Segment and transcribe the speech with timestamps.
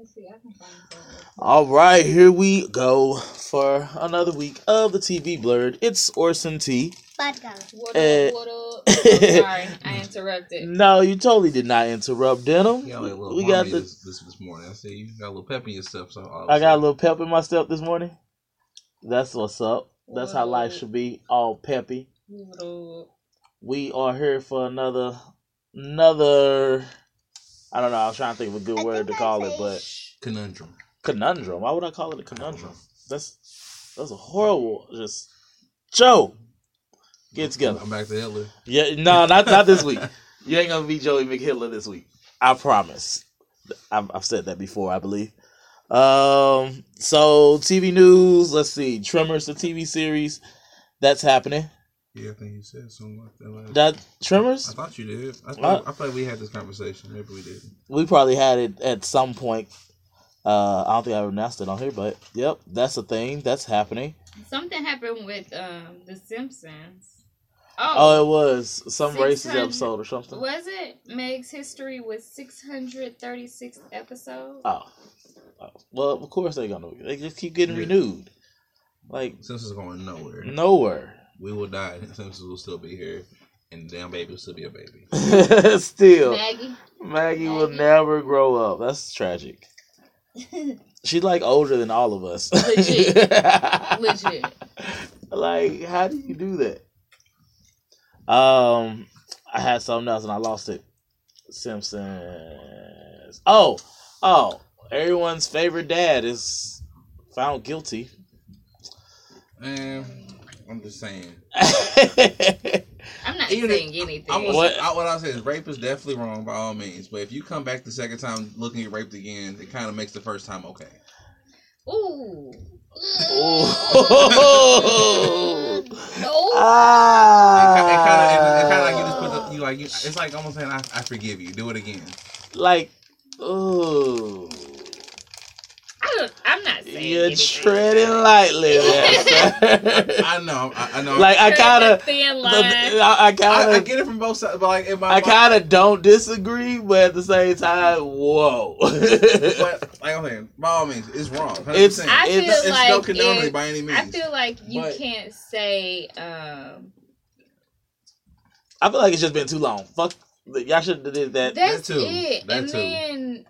[0.00, 1.26] Let's see, I can find something.
[1.38, 5.76] All right, here we go for another week of the TV Blurred.
[5.82, 6.94] It's Orson T.
[7.18, 7.52] Bad girl.
[7.74, 8.28] What Eh.
[8.28, 8.88] up, what up?
[8.88, 10.70] Sorry, I interrupted.
[10.70, 12.86] No, you totally did not interrupt Denim.
[12.86, 13.72] You got like We got the.
[13.80, 14.70] this, this this morning.
[14.70, 16.12] I see you got a little pep in your stuff.
[16.12, 18.16] So all I got a little pep in my step this morning.
[19.02, 19.90] That's what's up.
[20.08, 20.78] That's how life Whoa.
[20.78, 22.08] should be, all peppy.
[22.26, 23.08] What up?
[23.60, 25.20] We are here for another,
[25.74, 26.86] another.
[27.72, 27.98] I don't know.
[27.98, 29.54] I was trying to think of a good I word to think call I it,
[29.58, 29.86] but
[30.20, 30.74] conundrum.
[31.02, 31.60] conundrum.
[31.60, 32.70] Why would I call it a conundrum?
[33.08, 33.36] That's
[33.96, 34.88] that's a horrible.
[34.92, 35.30] Just
[35.92, 36.34] Joe,
[37.34, 37.80] get together.
[37.82, 38.46] I'm back to Hitler.
[38.66, 40.00] Yeah, no, not not this week.
[40.46, 42.06] You ain't gonna be Joey McHitler this week.
[42.40, 43.26] I promise.
[43.92, 45.32] I've, I've said that before, I believe.
[45.90, 48.52] Um, so TV news.
[48.52, 50.40] Let's see, Tremors, the TV series,
[51.00, 51.68] that's happening.
[52.24, 53.50] Yeah, I think you said something like that.
[53.50, 53.74] Last.
[53.74, 55.36] That I thought you did.
[55.46, 57.12] I thought, I thought we had this conversation.
[57.12, 57.72] Maybe we didn't.
[57.88, 59.68] we probably had it at some point.
[60.44, 63.64] Uh, I don't think I announced it on here, but yep, that's a thing that's
[63.64, 64.14] happening.
[64.48, 67.24] Something happened with um The Simpsons.
[67.78, 70.38] Oh, Oh, it was some racist episode or something.
[70.40, 70.98] was it?
[71.06, 74.60] Meg's history was 636 episodes.
[74.64, 74.82] Oh.
[75.60, 76.90] oh, well, of course they're gonna.
[77.02, 77.82] They just keep getting Yeah.
[77.82, 78.30] renewed,
[79.08, 80.44] like Simpsons going nowhere.
[80.44, 81.14] nowhere.
[81.40, 81.98] We will die.
[82.00, 83.22] and Simpsons will still be here,
[83.72, 85.06] and the damn baby will still be a baby.
[85.78, 86.76] Still, Maggie.
[87.00, 88.80] Maggie will never grow up.
[88.80, 89.66] That's tragic.
[91.04, 92.52] She's like older than all of us.
[92.52, 93.16] Legit.
[94.00, 94.44] Legit.
[95.30, 96.82] Like, how do you do that?
[98.30, 99.06] Um,
[99.52, 100.84] I had something else and I lost it.
[101.50, 103.40] Simpsons.
[103.46, 103.78] Oh,
[104.22, 104.60] oh,
[104.92, 106.82] everyone's favorite dad is
[107.34, 108.10] found guilty.
[109.62, 110.04] And
[110.70, 111.34] I'm just saying.
[113.26, 114.24] I'm not Even if- saying anything.
[114.30, 114.72] I'm What?
[114.74, 117.08] say, I, what I say is rape is definitely wrong by all means.
[117.08, 119.96] But if you come back the second time looking at raped again, it kind of
[119.96, 120.86] makes the first time okay.
[121.88, 122.52] Ooh.
[124.12, 125.82] oh.
[126.20, 126.50] No.
[126.54, 127.74] Ah.
[128.58, 130.70] it kind of like you just put the, you like, you, it's like almost saying,
[130.70, 131.52] I, I forgive you.
[131.52, 132.02] Do it again.
[132.54, 132.90] like,
[133.40, 134.48] ooh.
[136.50, 137.62] I don't, I'm not saying You're anything.
[137.62, 140.06] treading lightly there.
[140.24, 141.16] I know, I, I know.
[141.18, 142.02] like I Treading kind of.
[142.08, 145.08] I, I I, kind I of, get it from both sides, but like in my,
[145.14, 148.76] I kind of don't disagree, but at the same time, whoa.
[148.80, 148.92] but
[150.00, 151.54] like I'm saying, by all means, it's wrong.
[151.56, 151.74] 100%.
[151.74, 153.98] It's- I feel it's- it's like no condoning it- by any means.
[153.98, 156.92] I feel like you But- can't say um
[158.82, 159.84] I feel like it's just been too long.
[159.94, 160.14] Fuck,
[160.46, 161.54] y'all should have did that.
[161.54, 161.98] that's too.
[161.98, 162.46] it.
[162.46, 162.72] That and too.
[162.78, 163.46] then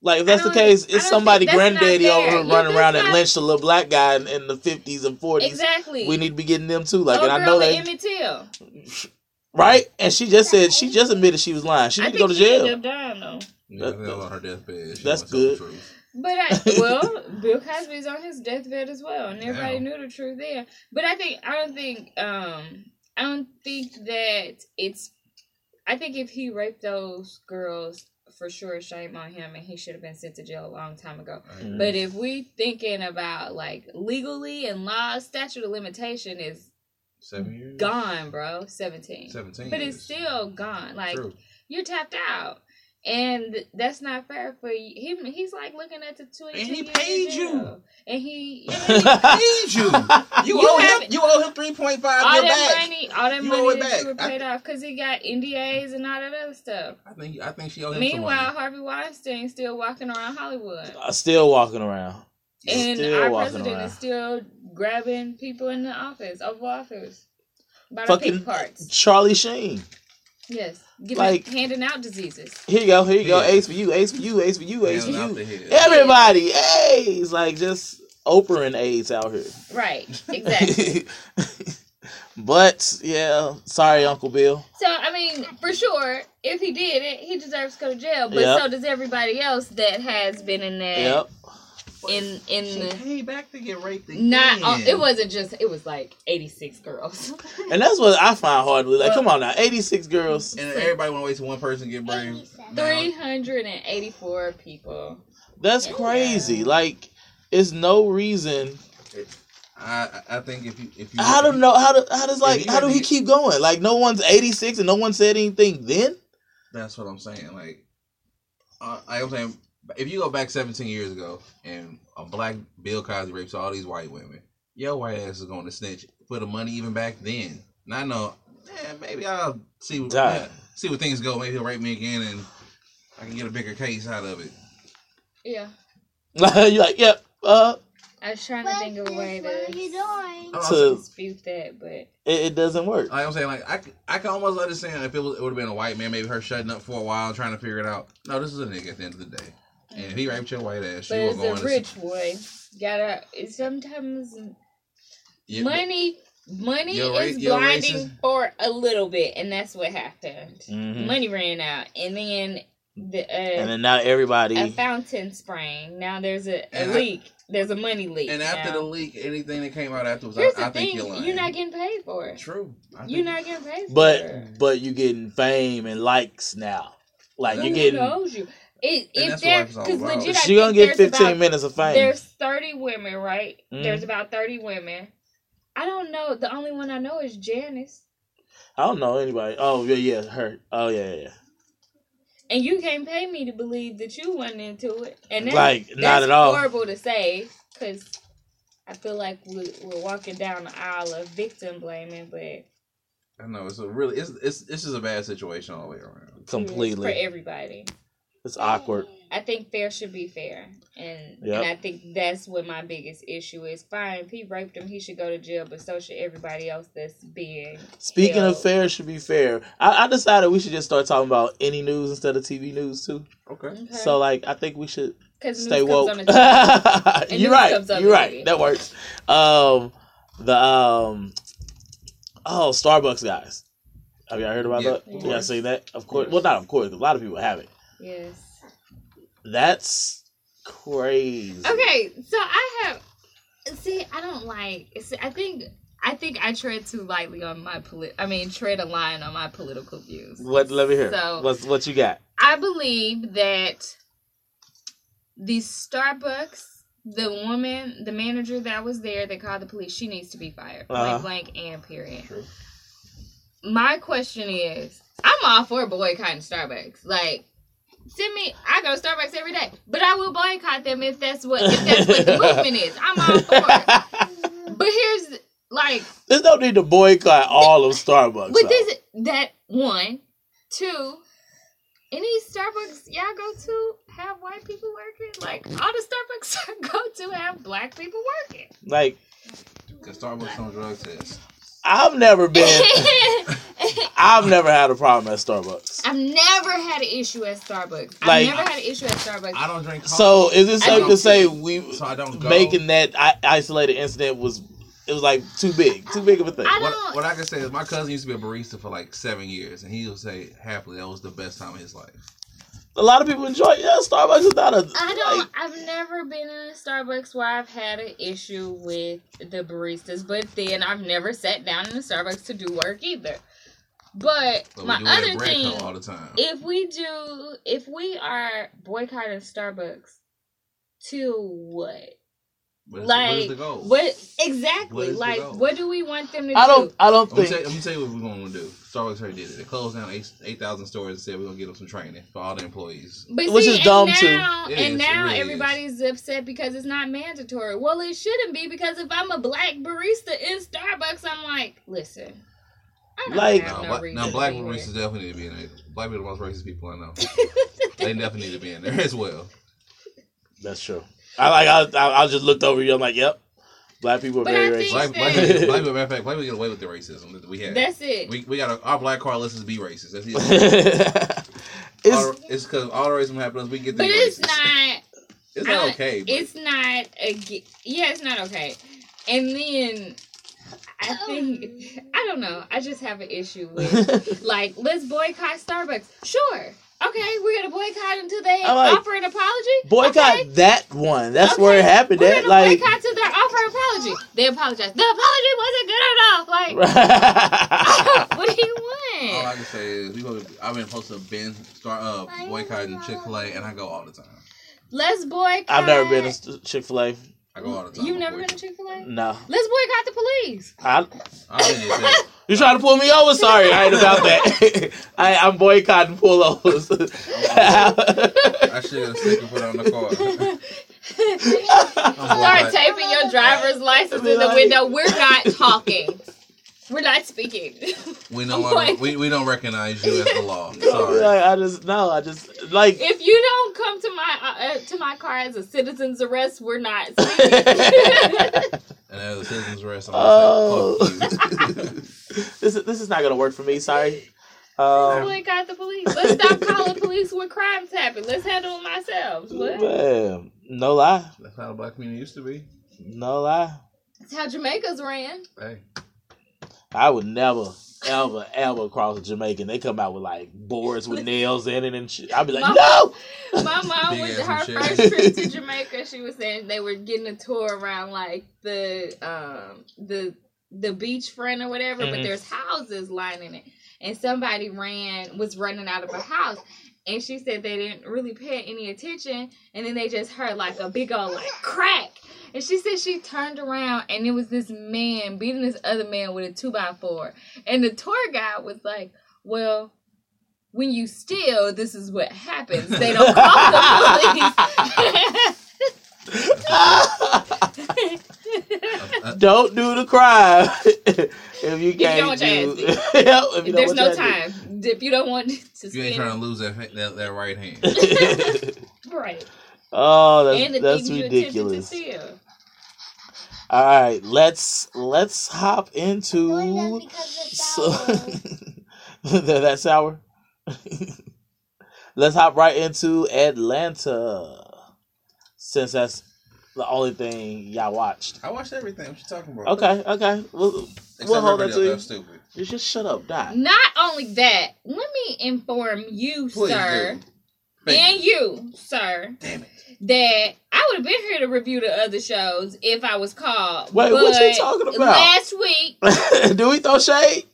[0.00, 2.94] Like if that's the case, it's somebody think that's not granddaddy over here running around
[2.94, 5.50] that's and lynched a little black guy in, in the fifties and forties.
[5.50, 6.06] exactly.
[6.06, 6.98] We need to be getting them too.
[6.98, 8.46] Like, Little and I know with that, Emmett Till.
[9.54, 9.84] right?
[9.98, 11.90] And she just said she just admitted she was lying.
[11.90, 12.74] She I need to go to she ended jail.
[12.76, 13.38] up dying though.
[13.68, 14.98] Yeah, I think that on her deathbed.
[14.98, 15.58] She That's wants to tell the good.
[15.58, 15.94] truth.
[16.14, 19.84] But I well, Bill Cosby's on his deathbed as well, and everybody Damn.
[19.84, 20.64] knew the truth there.
[20.92, 22.84] But I think I don't think um
[23.16, 25.10] I don't think that it's.
[25.86, 28.06] I think if he raped those girls,
[28.38, 30.96] for sure, shame on him, and he should have been sent to jail a long
[30.96, 31.42] time ago.
[31.60, 31.76] Mm.
[31.78, 36.70] But if we thinking about like legally and law, statute of limitation is
[37.20, 37.76] Seven years.
[37.78, 38.64] gone, bro.
[38.66, 39.30] Seventeen.
[39.30, 39.70] Seventeen.
[39.70, 39.96] But years.
[39.96, 40.94] it's still gone.
[40.94, 41.32] Like True.
[41.68, 42.62] you're tapped out.
[43.08, 44.92] And that's not fair for you.
[45.16, 46.60] Him, he's like looking at the twenty.
[46.60, 47.80] And he paid you.
[48.06, 49.84] And he, yeah, paid you.
[50.44, 50.86] You, You owe him.
[50.88, 52.22] haven't- You owe him three point five.
[52.22, 52.82] all that back.
[52.90, 55.94] money, all that You money that you were I- paid off because he got NDAs
[55.94, 56.96] and all that other stuff.
[57.06, 57.40] I think.
[57.40, 58.58] I think she owed him Meanwhile, some money.
[58.58, 62.22] Harvey Weinstein still walking around Hollywood, Uh, Still walking around.
[62.68, 63.80] and Still our president around.
[63.86, 64.40] is still
[64.74, 67.26] grabbing people in the office, Oval Office,
[67.90, 68.86] by the Fucking pink parts.
[68.88, 69.82] Charlie Sheen.
[70.48, 72.52] Yes, giving, like- handing out diseases.
[72.66, 73.04] Here you go.
[73.04, 73.40] Here you go.
[73.40, 73.48] Yeah.
[73.48, 73.92] Ace for you.
[73.92, 74.40] Ace for you.
[74.40, 74.86] Ace for you.
[74.86, 75.66] Ace for Handing you.
[75.70, 77.32] Everybody, AIDS.
[77.32, 79.44] Like just Oprah and AIDS out here.
[79.74, 81.06] Right, exactly.
[82.36, 84.64] but yeah, sorry, Uncle Bill.
[84.78, 88.28] So I mean, for sure, if he did it, he deserves to go to jail.
[88.28, 88.58] But Yep.
[88.60, 91.30] so does everybody else that has been in that Yep.
[92.08, 94.30] In in She the paid back to get raped again.
[94.30, 94.62] not.
[94.62, 95.54] Uh, it wasn't just.
[95.60, 97.32] It was like eighty six girls.
[97.70, 99.12] And that's what I find hard to like.
[99.12, 100.56] Come on now, eighty six girls.
[100.56, 102.48] And everybody want to wait till one person get brave.
[102.72, 105.18] Now, Three hundred and eighty four people.
[105.60, 106.64] That's crazy.
[106.64, 107.10] Like,
[107.50, 108.78] it's no reason.
[109.76, 112.66] I I think if you if you I don't know how do how does like
[112.66, 113.60] how do had he keep going?
[113.60, 116.16] Like, no one's eighty six and no one said anything then.
[116.72, 117.52] That's what I'm saying.
[117.54, 117.84] Like,
[118.80, 119.56] uh, like I'm saying,
[119.96, 123.86] if you go back 17 years ago and a black Bill Cosby rapes all these
[123.86, 124.40] white women,
[124.74, 127.60] your white ass is going to snitch for the money even back then.
[127.86, 128.34] And I know,
[128.66, 130.48] man, maybe I'll see what Die.
[130.74, 131.38] see where things go.
[131.38, 132.44] Maybe he'll rape me again and
[133.20, 134.50] I can get a bigger case out of it.
[135.44, 135.68] Yeah.
[136.34, 137.24] You're like, yep.
[137.42, 137.76] Uh,
[138.20, 141.78] I was trying to think of a way What are you to To- dispute that,
[141.78, 143.10] but it, it doesn't work.
[143.10, 145.56] Like I'm saying, like I, I can almost understand if it, was, it would have
[145.56, 147.86] been a white man, maybe her shutting up for a while trying to figure it
[147.86, 148.08] out.
[148.26, 149.44] No, this is a nigga at the end of the day,
[149.94, 152.00] and if he raped your white ass, but you were it's going a to rich
[152.00, 152.34] boy.
[152.80, 154.36] Gotta sometimes
[155.46, 156.18] Yeah, money
[156.50, 160.60] money ra- is your blinding racist- for a little bit and that's what happened.
[160.68, 161.06] Mhm.
[161.06, 162.60] Money ran out and then
[162.96, 164.56] the uh, And then now everybody.
[164.58, 165.98] a fountain sprang.
[165.98, 167.22] Now there's a, a And I- leak.
[167.48, 168.28] there's a money leak.
[168.30, 168.78] And after now.
[168.80, 171.24] the leak, anything that came out afterwards, I, Here's I the think thing, you're lying.
[171.24, 172.38] you're not getting paid for it.
[172.38, 172.74] true.
[172.98, 174.58] I You're not getting paid for but it.
[174.58, 176.94] but you're getting fame and likes now.
[177.38, 178.00] Like Who you're getting.
[178.00, 178.48] knows you?
[178.82, 181.26] It, if that's what there, life is all because legit, I She gonna get 15
[181.26, 181.94] about- minutes of fame.
[181.94, 183.60] There's 30 women, right?
[183.72, 183.82] Mhm.
[183.82, 185.08] There's about 30 women.
[185.74, 186.34] I don't know.
[186.34, 188.02] The only one I know is Janice.
[188.76, 189.56] I don't know anybody.
[189.58, 190.58] Oh yeah, yeah, her.
[190.70, 191.22] Oh yeah, yeah.
[191.22, 191.30] yeah.
[192.50, 195.18] And you can't pay me to believe that you went into it.
[195.30, 196.52] And that's, Like, not that's at all.
[196.54, 198.08] horrible to say because
[198.86, 202.64] I feel like we, we're walking down the aisle of victim blaming, but
[203.40, 205.98] I know it's a really it's it's this is a bad situation all the way
[205.98, 206.46] around.
[206.46, 207.84] Completely for everybody.
[208.48, 209.06] It's awkward.
[209.30, 210.66] I think fair should be fair,
[210.96, 211.54] and Yep.
[211.56, 213.82] and I think that's what my biggest issue is.
[213.82, 216.88] Fine, if he raped him, he should go to jail, but so should everybody else
[216.94, 217.78] that's being.
[217.98, 219.60] Speaking of fair, should be fair.
[219.78, 223.04] I, I decided we should just start talking about any news instead of TV news
[223.04, 223.22] too.
[223.50, 223.66] Okay.
[223.68, 223.86] Okay.
[223.92, 225.14] So like, I think we should
[225.52, 226.08] stay news woke.
[226.08, 227.38] comes on TV.
[227.38, 227.70] You're right.
[228.00, 228.32] You're right.
[228.32, 228.44] TV.
[228.46, 228.94] That works.
[229.28, 229.92] Um,
[230.40, 231.34] the um,
[232.46, 233.64] oh, Starbucks guys.
[234.30, 235.06] Have y'all heard about Yeah, that?
[235.06, 235.46] of Y'all course.
[235.48, 235.90] seen that?
[235.92, 236.28] Of course.
[236.30, 236.90] Well, not of course.
[236.92, 237.68] A lot of people haven't.
[238.00, 238.62] Yes.
[239.44, 240.24] That's
[240.64, 241.60] crazy.
[241.66, 243.02] Okay, so I have.
[243.78, 244.88] See, I don't like.
[245.00, 245.64] See, I think.
[246.00, 248.14] I think I tread too lightly on my polit.
[248.20, 250.38] I mean, tread a line on my political views.
[250.40, 250.70] What?
[250.70, 251.10] Let me hear.
[251.10, 252.20] So- What's what you got?
[252.40, 253.96] I believe that
[255.36, 256.64] the Starbucks,
[257.04, 260.50] the woman, the manager that was there that called the police, she needs to be
[260.50, 260.86] fired.
[260.88, 261.18] Uh-huh.
[261.18, 262.24] Blank, blank, and period.
[262.24, 262.44] True.
[263.64, 267.04] My question is, I'm all for boycotting Starbucks.
[267.04, 267.44] Like,
[268.08, 268.54] send me.
[268.68, 271.80] I go to Starbucks every day, but I will boycott them if that's what if
[271.84, 272.96] that's what the movement is.
[273.00, 274.44] I'm all for it.
[274.78, 275.38] But here's
[275.70, 278.52] like, There's no need to boycott all of Starbucks.
[278.52, 278.68] but though.
[278.68, 280.20] this that one,
[280.70, 281.16] two.
[282.10, 285.42] Any Starbucks y'all go to have white people working?
[285.42, 288.68] Like all the Starbucks I go to have black people working.
[288.86, 289.18] like,
[290.00, 291.40] Because Starbucks on drug test.
[291.88, 292.66] I've never been.
[294.16, 296.02] I've never had a problem at Starbucks.
[296.04, 298.16] I've never had an issue at Starbucks.
[298.22, 299.54] I've never had an issue at Starbucks.
[299.54, 300.16] I don't drink coffee.
[300.16, 302.48] So is it I safe to say we so I don't go.
[302.48, 303.12] making that
[303.44, 304.60] isolated incident was
[305.06, 306.66] it was like too big, too big of a thing?
[306.68, 308.90] I what, what I can say is my cousin used to be a barista for
[308.90, 312.10] like seven years, and he'll say happily that was the best time of his life.
[312.96, 313.72] A lot of people enjoy.
[313.72, 313.80] it.
[313.80, 314.78] Yeah, Starbucks is not a.
[314.98, 315.38] I don't.
[315.38, 320.26] like, I've never been in a Starbucks where I've had an issue with the baristas,
[320.26, 323.36] but then I've never sat down in a Starbucks to do work either.
[324.14, 326.30] But, But my we do it at other thing, all the time.
[326.36, 330.16] if we do, if we are boycotting Starbucks,
[331.10, 332.17] to what?
[332.90, 333.78] But it's- like, what is the goal?
[333.82, 334.96] What exactly?
[334.96, 335.54] What is the like, goal?
[335.58, 336.56] what do we want them to do?
[336.58, 336.94] I don't.
[336.98, 337.56] I don't Let me, think.
[337.62, 338.64] tell, let me tell you what we're going to do.
[338.64, 339.56] Starbucks already did it.
[339.58, 342.40] They closed down 8,000 stores and said we're going to get them some training for
[342.40, 343.26] all the employees.
[343.28, 344.38] But Which see, is dumb, too.
[344.38, 345.40] now, It and is, now really is.
[345.42, 347.76] everybody's upset because it's not mandatory.
[347.76, 352.32] Well, it shouldn't be because if I'm a black barista in Starbucks, I'm like, listen,
[353.28, 355.56] Like- have Now, no black, reason now black be baristas definitely need to be in
[355.58, 355.68] there.
[355.90, 357.12] Black people are the most racist people I know.
[357.98, 359.46] they definitely need to be in there as well.
[360.62, 361.04] That's true.
[361.38, 361.94] I like.
[361.94, 362.94] I, I, I just looked over you.
[362.94, 363.40] I'm like, yep.
[364.00, 364.92] Black people are But very I think- racist.
[364.92, 367.32] Black, black, people, black people, matter of fact, black people get away with the racism
[367.32, 367.74] that we have.
[367.74, 368.30] That's it.
[368.30, 370.12] we, we got a, our black card list be racist.
[370.12, 371.48] That's it.
[372.48, 373.70] it's because all the racism happens.
[373.70, 374.46] We get the but it's racist.
[374.46, 375.02] not.
[375.54, 376.20] It's not I- okay.
[376.20, 377.32] But It's not a.
[377.82, 378.76] Yeah, it's not okay.
[379.28, 380.14] And then
[381.00, 381.26] I oh.
[381.26, 382.62] think I don't know.
[382.70, 386.04] I just have an issue with like let's boycott Starbucks.
[386.24, 386.66] Sure.
[387.00, 389.78] Okay, we're gonna boycott until they like- offer an apology.
[389.88, 390.48] boycott Okay.
[390.54, 391.32] that one.
[391.32, 392.20] That's Okay, where it happened.
[392.20, 392.80] We're At gonna like.
[392.80, 394.26] boycott till they offer an apology.
[394.34, 394.92] They apologize.
[394.94, 396.48] The apology wasn't good enough.
[396.48, 396.76] Like,
[398.38, 399.34] what do you want?
[399.36, 400.42] all I can say is we go.
[400.62, 404.04] I've been supposed to been start uh, boycotting Chick Fil A, and I go all
[404.04, 404.26] the time.
[404.90, 405.64] Let's boycott.
[405.68, 407.16] I've never been to Chick Fil A.
[407.58, 408.06] I go all the time.
[408.06, 409.04] You've never been to Chick Fil A?
[409.04, 409.36] No.
[409.48, 410.74] Let's boycott the police.
[410.78, 412.12] I, I've been there.
[412.12, 412.22] too.
[412.48, 413.34] you trying to pull me over?
[413.34, 414.92] Sorry, I ain't about that.
[415.18, 416.88] I, I'm boycotting pullovers.
[417.50, 420.10] I should have stick and put it on the car.
[422.38, 424.86] Start taping your driver's license in the window.
[424.86, 426.20] We're not talking.
[426.90, 427.74] We're not speaking.
[428.30, 430.70] We no I'm longer, like- we, we don't recognize you as the law.
[430.74, 431.24] Sorry.
[431.24, 432.98] I just no, I just like.
[433.00, 436.60] if you don't come to my uh, uh, to my car as a citizen's arrest,
[436.60, 437.08] we're not.
[439.10, 441.84] And as a citizen's arrest, I'm Oh, gonna fuck you.
[442.60, 443.78] this is this is not gonna work for me.
[443.78, 444.28] Sorry.
[444.78, 446.06] We Um, ain't got the police.
[446.14, 448.24] Let's stop calling police when crimes happen.
[448.24, 449.52] Let's handle them ourselves.
[449.52, 449.80] What?
[449.80, 452.64] man, no lie, That's how the black community used to be.
[453.00, 453.72] no lie.
[454.20, 455.42] That's how Jamaica's ran.
[455.58, 455.78] Hey,
[456.94, 457.64] I would never,
[458.06, 459.66] ever, ever cross a Jamaican.
[459.66, 462.32] They come out with like boards with nails in it and shit.
[462.32, 462.74] I'd be like, Mama-
[463.54, 463.62] no.
[463.62, 466.06] My mom Big went ass her first trip to Jamaica.
[466.06, 470.34] She was saying they were getting a tour around like the um the
[470.70, 472.22] the beachfront or whatever, but Mhm.
[472.22, 473.64] there's houses lining it.
[474.00, 476.58] And somebody ran was running out of a house.
[477.06, 480.78] And she said they didn't really pay any attention, and then they just heard like
[480.78, 482.10] a big old like crack.
[482.54, 486.34] And she said she turned around and it was this man beating this other man
[486.34, 487.34] with a two by four.
[487.66, 489.12] And the tour guide was like,
[489.44, 489.92] Well,
[490.72, 492.88] when you steal, this is what happens.
[492.88, 493.80] They don't call the
[494.20, 495.64] police.
[499.38, 502.86] don't do the crime if you can't don't do.
[502.88, 504.54] ass Yep, if you don't There's want no your time.
[504.82, 508.76] If you don't want to you ain't trying to lose that, that that right hand.
[509.12, 509.44] right.
[509.92, 511.94] Oh, that's and the that's things you to ridiculous.
[513.70, 517.92] All right, let's let's hop into so
[519.24, 520.20] it's that, that's sour.
[522.16, 524.64] let's hop right into Atlanta,
[525.56, 526.22] since that's
[526.76, 528.40] the only thing y'all watched.
[528.42, 529.08] I watched everything.
[529.08, 529.68] What you talking about?
[529.68, 530.88] Okay, okay, we'll,
[531.26, 531.90] we'll hold that to you.
[531.90, 532.40] That's stupid.
[532.54, 533.52] You just shut up, die.
[533.54, 537.18] Not only that, let me inform you, Please sir,
[537.86, 537.92] do.
[537.92, 539.68] And you, sir, Damn it.
[540.02, 543.92] That I would have been here to review the other shows if I was called.
[543.94, 544.98] Wait, what you talking about?
[545.00, 545.98] Last week,
[546.56, 547.44] Do we throw shade?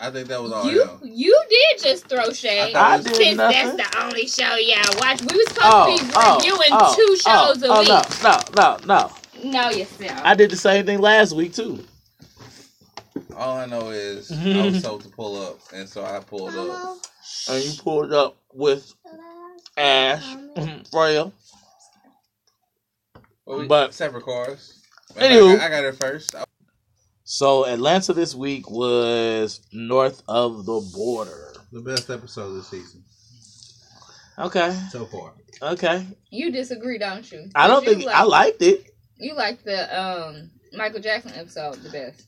[0.00, 0.70] I think that was all.
[0.70, 1.00] you y'all.
[1.02, 2.74] you did just throw shade.
[2.74, 3.76] I I did Since nothing.
[3.76, 6.68] that's the only show y'all watch, we was supposed Oh, to be oh, oh, reviewing
[6.70, 7.88] oh, two oh, shows oh, a week.
[7.90, 9.10] Oh no, no, no,
[9.42, 9.50] no!
[9.50, 10.20] Know yourself.
[10.22, 11.84] I did the same thing last week too.
[13.36, 16.98] All I know is I was told to pull up, and so I pulled up.
[17.50, 18.94] And you pulled up with
[19.76, 20.24] Ash,
[20.92, 21.32] Freya.
[23.48, 24.74] Well, we, But- separate cars.
[25.16, 25.54] Anywho.
[25.54, 26.34] I got, I got it first.
[26.34, 26.44] I-
[27.24, 31.54] So Atlanta this week was north of the border.
[31.72, 33.04] The best episode of the season
[34.38, 35.32] Okay, so far.
[35.62, 36.06] okay.
[36.30, 37.48] you disagree, don't you?
[37.54, 38.86] I don't You think I liked it.
[39.18, 42.26] You like the um Michael Jackson episode the best.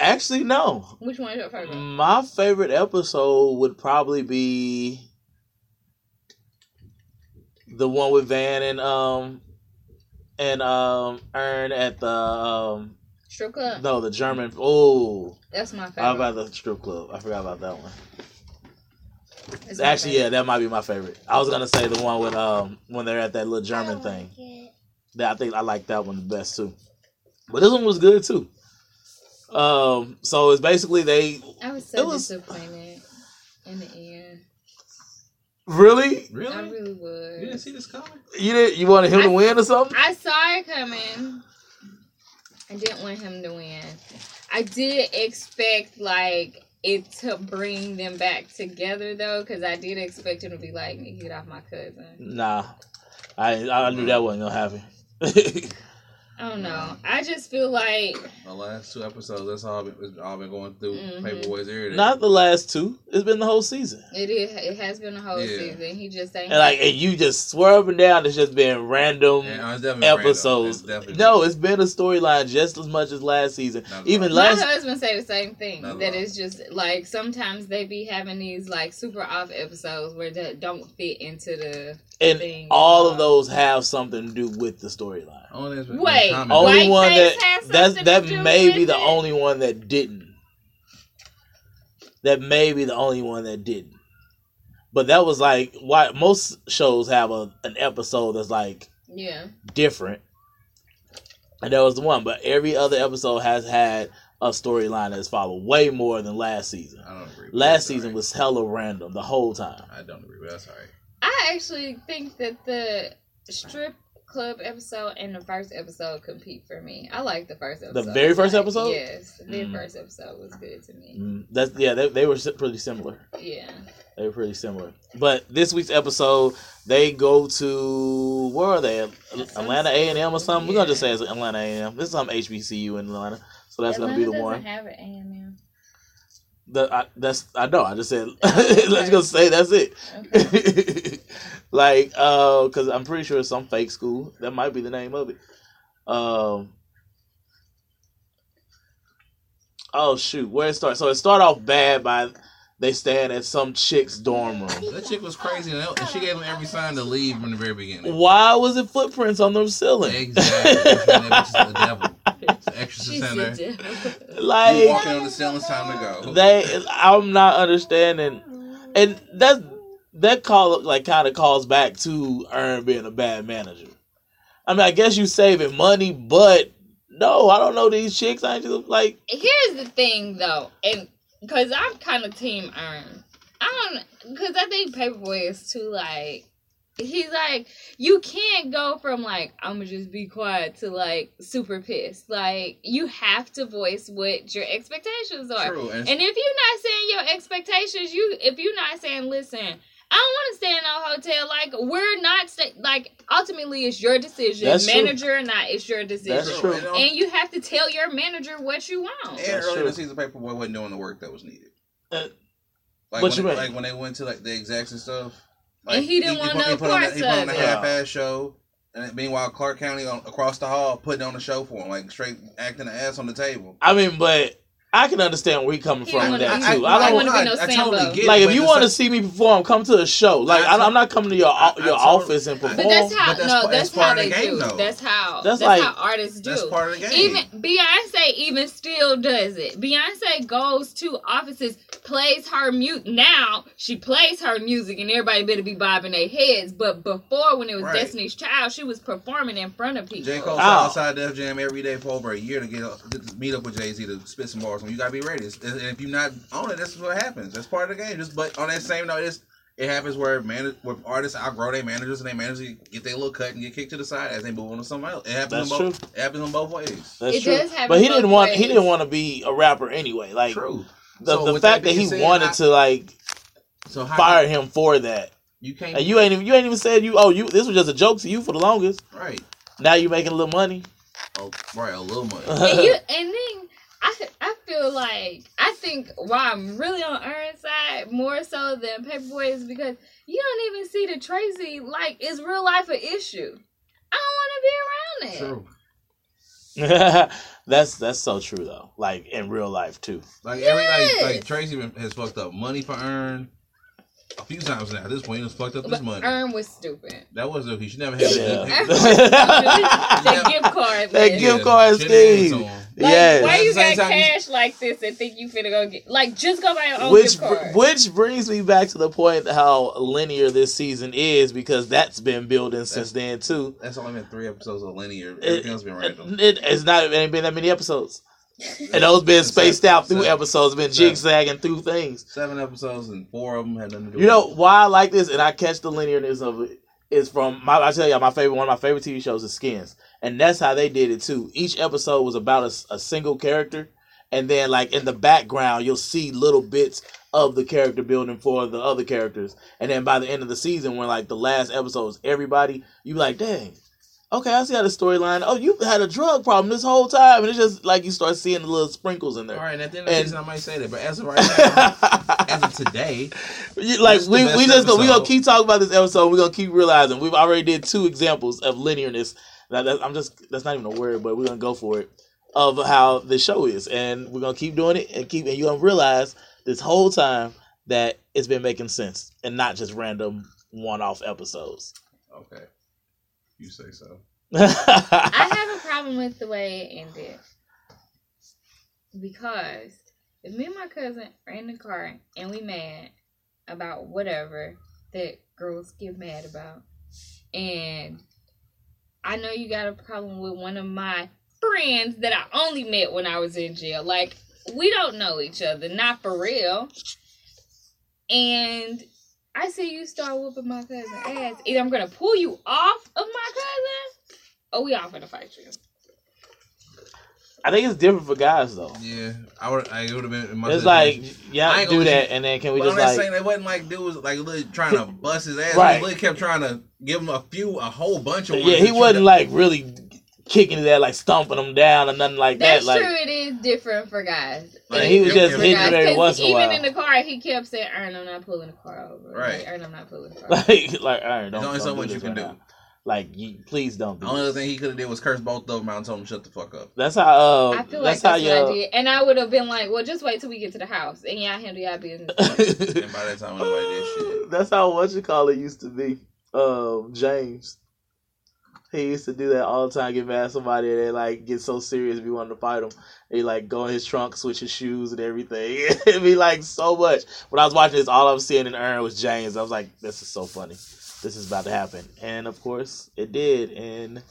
[0.00, 0.96] Actually, no.
[0.98, 1.76] Which one is your favorite?
[1.76, 5.00] My favorite episode would probably be
[7.68, 9.40] the one with Van and um
[10.38, 12.96] and um Earn at the um
[13.28, 13.82] Strip Club.
[13.82, 16.02] no the German oh That's my favorite.
[16.02, 17.10] how about the strip club?
[17.12, 17.92] I forgot about that one.
[19.68, 21.18] It's actually yeah that might be my favorite.
[21.28, 24.70] I was gonna say the one with um when they're at that little German thing.
[25.16, 26.72] that I think I like that one the best too.
[27.48, 28.48] But this one was good too.
[29.50, 33.02] Um so it's basically they I was so it was- disappointed
[33.66, 34.03] in the end.
[35.66, 36.54] Really Really?
[36.54, 37.40] I really would.
[37.40, 38.08] You didn't see this coming?
[38.38, 41.42] you didn't you wanted him to win or something I saw it coming.
[42.70, 43.84] I didn't want him to win.
[44.52, 50.44] I did expect like it to bring them back together though, because I did expect
[50.44, 52.66] him to be like, "Nigga, "Get off my cousin." Nah,
[53.38, 54.82] I I knew that wasn't gonna happen.
[56.36, 56.96] I don't know.
[57.04, 60.74] I just feel like The last two episodes, that's all been, it's all been going
[60.80, 61.22] through Mhm.
[61.22, 61.96] paperboys every day.
[61.96, 62.98] Not the last two.
[63.12, 64.02] It's been the whole season.
[64.12, 64.50] it is.
[64.52, 65.58] It has been the whole Yeah.
[65.58, 65.94] season.
[65.96, 68.26] He just ain't And like, and you just swerving down.
[68.26, 70.26] It's just been random Yeah, it's definitely random.
[70.26, 70.84] episodes.
[70.88, 73.84] It's No, it's been a storyline just as much as last season.
[73.88, 74.38] Not at Even all.
[74.38, 75.82] My husband say the same thing.
[75.82, 76.18] Not That all.
[76.20, 80.90] it's just like sometimes they be having these like super off episodes where that don't
[80.96, 82.68] fit into the And thing.
[82.70, 85.46] all of those have something to do with the storyline.
[85.52, 86.52] Only that's been Wait, common.
[86.56, 89.00] Only White one Face that that's that may be with the it?
[89.08, 90.34] only one that didn't.
[92.22, 93.94] That may be the only one that didn't.
[94.92, 99.46] But that was like why most shows have a an episode that's like Yeah.
[99.74, 100.22] different.
[101.62, 102.24] And that was the one.
[102.24, 104.10] But every other episode has had
[104.40, 107.00] a storyline that's followed way more than last season.
[107.06, 107.46] I don't agree.
[107.46, 108.14] with Last that's season alright.
[108.16, 109.82] was hella random the whole time.
[109.90, 110.88] I don't agree, but that's alright.
[111.22, 113.14] I actually think that the
[113.50, 113.94] strip
[114.34, 117.08] club episode and the first episode compete for me.
[117.12, 118.04] I like the first episode.
[118.04, 118.88] The very first Like, episode?
[118.90, 119.72] Yes, the Mm.
[119.72, 121.16] first episode was good to me.
[121.18, 123.18] Mm, That's yeah, they, they were pretty similar.
[123.40, 123.70] Yeah.
[124.16, 124.92] They were pretty similar.
[125.14, 126.54] But this week's episode,
[126.86, 129.00] they go to where are they?
[129.00, 130.68] Atlanta A and M or something.
[130.68, 131.96] We're gonna just say it's Atlanta A and M.
[131.96, 134.54] This is some HBCU in Atlanta, so that's gonna be the one.
[134.62, 135.56] doesn't have an AMM.
[136.66, 137.84] The, I, that's I know.
[137.84, 139.94] I just said let's go say that's it.
[140.34, 141.18] Okay.
[141.74, 144.32] like, uh, because I'm pretty sure it's some fake school.
[144.38, 145.36] That might be the name of it.
[146.06, 146.72] Um.
[149.92, 150.96] Oh shoot, where it start?
[150.96, 152.30] So it start off bad by
[152.78, 154.92] they staying at some chick's dorm room.
[154.92, 157.56] That chick was crazy, and and she gave them every sign to leave from the
[157.56, 158.14] very beginning.
[158.14, 160.14] Why was it footprints on the ceiling?
[160.14, 160.74] Exactly.
[160.74, 162.10] That bitch is the devil.
[162.40, 164.12] It's an exorcist She's in devil.
[164.36, 166.32] You like walking on the ceiling, it's time to go.
[166.34, 168.42] they, I'm not understanding,
[168.94, 169.73] and that
[170.14, 173.88] that call like kind of calls back to Earn being a bad manager.
[174.66, 176.70] I mean, I guess you saving money, but
[177.10, 178.42] no, I don't know these chicks.
[178.44, 181.08] I ain't just like Here's the thing, though, and
[181.40, 183.24] because I'm kind of team Earn.
[183.60, 183.90] I
[184.22, 186.44] don't, because I think Paper Boi is too like.
[186.96, 187.66] He's like,
[187.98, 192.30] you can't go from like I'm gonna just be quiet to like super pissed.
[192.30, 195.72] Like you have to voice what your expectations are.
[195.72, 195.90] True.
[195.90, 199.80] And, And if you're not saying your expectations, you if you're not saying, listen,
[200.14, 201.48] I don't want to stay in a hotel.
[201.48, 205.02] Like we're not stay, like ultimately it's your decision, That's true.
[205.02, 206.36] manager or not, it's your decision.
[206.36, 206.72] That's true.
[206.74, 209.28] And, And you have to tell your manager what you want.
[209.30, 209.86] and That's early in true.
[209.86, 211.70] the season, Paper Boi wasn't doing the work that was needed.
[212.12, 212.28] Uh,
[213.10, 213.56] like what when you they, mean?
[213.56, 215.32] like when they went to like the execs and stuff.
[215.86, 218.06] And he didn't want put, no he put on, the- he put on a half-ass
[218.06, 218.56] show,
[218.94, 222.10] and meanwhile Clark County on, across the hall putting on a show for him, like
[222.10, 223.76] straight acting the ass on the table.
[223.82, 224.62] I mean, but
[224.94, 226.86] I can understand where you're coming He from don't with that be- too.
[226.86, 228.14] I I don't don't wanna be no Sambo.
[228.14, 230.38] get it, like if you want to same- see me perform, come to a show.
[230.40, 232.76] Like I I, I'm not coming to your I- I your office and perform.
[232.76, 234.56] But that's how But that's no, that's, that's how they the game, do.
[234.60, 234.76] though.
[234.76, 236.50] That's how That's that's, like- how artists do.
[236.50, 237.12] That's part of the game.
[237.52, 239.80] Even Beyonce even still does it.
[239.80, 243.06] Beyonce goes to offices, plays her mute.
[243.06, 246.72] Now she plays her music, and everybody better be bobbing their heads.
[246.72, 247.94] But before, when it was Right.
[247.96, 250.24] Destiny's Child, she was performing in front of people.
[250.24, 250.40] J.
[250.40, 250.86] Cole Ow.
[250.86, 250.88] Oh.
[250.92, 253.54] sat outside Def Jam every day for over a year to get up, to meet
[253.54, 254.82] up with Jay Z to spit some bars.
[254.90, 255.44] You gotta be ready.
[255.46, 257.52] And if you're not on it, that's what happens.
[257.54, 258.16] That's part of the game.
[258.16, 259.40] Just but on that same note, it's,
[259.76, 263.30] it happens where man, where artists outgrow their managers and their managers get their little
[263.32, 265.26] cut and get kicked to the side as they move on to something else.
[265.26, 265.68] It happens.
[265.68, 267.16] That's in both, It happens in both ways.
[267.20, 267.56] That's It true.
[267.56, 270.32] does happen But he both didn't want he didn't want to be a rapper anyway.
[270.32, 270.84] Like True.
[271.20, 273.14] the So the fact that, being he said, wanted I- to like
[273.88, 275.30] So how fire him for that,
[275.60, 275.96] You can't.
[275.96, 277.94] and you ain't even you ain't even said you oh you this was just a
[277.94, 279.02] joke to you for the longest.
[279.12, 279.40] right.
[279.80, 280.84] Now you're making a little money.
[281.36, 281.94] Oh, right.
[281.94, 282.44] A little money.
[282.46, 283.68] and you and then
[284.04, 289.04] I I feel like I think why I'm really on Aaron's side more so than
[289.04, 292.96] Paper Boi is because you don't even see the Tracy like is real life an
[292.96, 293.58] issue.
[294.12, 295.38] I don't want to be around it.
[295.38, 295.66] True.
[297.66, 298.90] that's that's so true though.
[298.96, 300.20] Like in real life too.
[300.42, 301.22] Like every like, Yes.
[301.22, 303.48] like Tracy has fucked up money for Earn
[304.38, 305.04] a few times now.
[305.04, 306.24] At this point, he has fucked up this But money.
[306.24, 307.24] Earn was stupid.
[307.32, 308.64] That was a he should never have Yeah.
[308.64, 308.86] that.
[310.24, 311.10] that gift card.
[311.10, 311.38] That man.
[311.40, 312.62] gift card should've gave scheme.
[312.96, 313.42] Like, yes.
[313.42, 315.70] why you At the same got time, you- cash like this and think you finna
[315.70, 317.74] go get like just go buy your own which gift card?
[317.74, 322.46] which brings me back to the point how linear this season is because that's been
[322.46, 323.74] building since then too.
[323.82, 325.30] That's only been three episodes of linear.
[325.42, 326.36] Everything else been random.
[326.38, 328.22] it- it's not it ain't been that many episodes,
[328.92, 330.32] and those been spaced out through Seven.
[330.32, 331.14] episodes, been Seven.
[331.14, 332.24] zigzagging through things.
[332.32, 334.20] Seven episodes and four of them had nothing to do.
[334.20, 337.60] You know why I like this, and I catch the linearness of it is from
[337.64, 337.80] my.
[337.80, 340.58] I tell you, my favorite one of my favorite TV shows is Skins, and that's
[340.60, 341.50] how they did it too.
[341.52, 343.90] Each episode was about a single character,
[344.32, 348.66] and then like in the background, you'll see little bits of the character building for
[348.68, 351.72] the other characters, and then by the end of the season, when like the last
[351.72, 353.74] episode is everybody, you be like, dang.
[354.38, 355.42] Okay, I see how the storyline.
[355.44, 358.36] Oh, you had a drug problem this whole time, and it's just like you start
[358.36, 359.56] seeing the little sprinkles in there.
[359.58, 361.18] right, and at the end of the And- season, I might say that, but as
[361.20, 363.30] of right now, as of today,
[363.76, 366.30] like we, we just go, we gonna keep talking about this episode.
[366.30, 369.34] We're gonna keep realizing we've already did two examples of linearness.
[369.70, 372.10] That, that- I'm just that's not even a word, but we're gonna go for it
[372.56, 375.46] of how the show is, and we're gonna keep doing it and keep.
[375.46, 377.52] And you gonna realize this whole time
[377.86, 381.94] that it's been making sense and not just random one-off episodes.
[382.36, 382.64] okay,
[383.58, 384.20] you say so.
[384.54, 387.38] I have a problem with the way it ended.
[389.20, 389.92] Because
[390.42, 393.10] if me and my cousin are in the car and we mad
[393.68, 394.76] about whatever
[395.12, 396.82] that girls get mad about,
[397.52, 398.22] and
[399.22, 401.28] I know you got a problem with one of my
[401.60, 404.02] friends that I only met when I was in jail.
[404.02, 404.36] Like,
[404.74, 406.88] we don't know each other, not for real.
[408.28, 409.02] And
[409.54, 411.54] I see you start whooping my cousin ass.
[411.64, 414.38] Either I'm gonna pull you off of my cousin,
[414.72, 415.70] or we all gonna fight you.
[417.66, 418.94] I think it's different for guys though.
[419.00, 419.88] Yeah, I would.
[419.88, 420.50] I would have been.
[420.50, 422.90] In my It's like yeah, I ain't do that, you- and then can we But
[422.90, 425.46] I'm just not like saying it wasn't like dude was like literally trying to bust
[425.46, 425.74] his ass.
[425.74, 425.96] Right.
[425.96, 428.56] He literally kept trying to give him a few, a whole bunch of.
[428.56, 429.94] ones yeah, he wasn't like really
[430.44, 432.86] kicking his ass, like stomping him down or nothing like That's that.
[432.86, 433.14] Like true.
[433.14, 434.76] It is different for guys.
[434.90, 436.70] Like, he was just hitting guys, it once in a even while.
[436.76, 439.58] in the car, he kept saying, "Earn, I'm not pulling the car over." Right.
[439.60, 440.52] Like, Earn, I'm not pulling the car.
[440.52, 440.64] over.
[440.68, 442.42] like, like, all right, don't, There's only so much you can right do.
[442.42, 442.56] now.
[443.06, 444.54] Like, you, please don't do The only this.
[444.54, 446.42] thing he could have did was curse both of them out and told them shut
[446.42, 446.92] the fuck up.
[446.96, 447.22] That's how.
[447.26, 449.68] Uh, I feel like that's how that's what I did, and I would have been
[449.68, 452.30] like, "Well, just wait till we get to the house, and y'all handle y'all business."
[452.38, 454.50] And by that time, nobody did shit.
[454.50, 456.18] That's how what you call it used to be.
[456.54, 457.76] Um, James.
[458.94, 460.14] He used to do that all the time.
[460.14, 462.20] Get mad at somebody and they like get so serious.
[462.20, 462.90] Be wanting to fight him.
[463.30, 465.72] He like go in his trunk, switch his shoes and everything.
[466.06, 467.22] It'd be like so much.
[467.50, 469.56] When I was watching this, all I was seeing in Aaron was James.
[469.56, 470.74] I was like, this is so funny.
[470.74, 472.08] This is about to happen.
[472.22, 473.70] And of course, it did.
[473.72, 474.22] And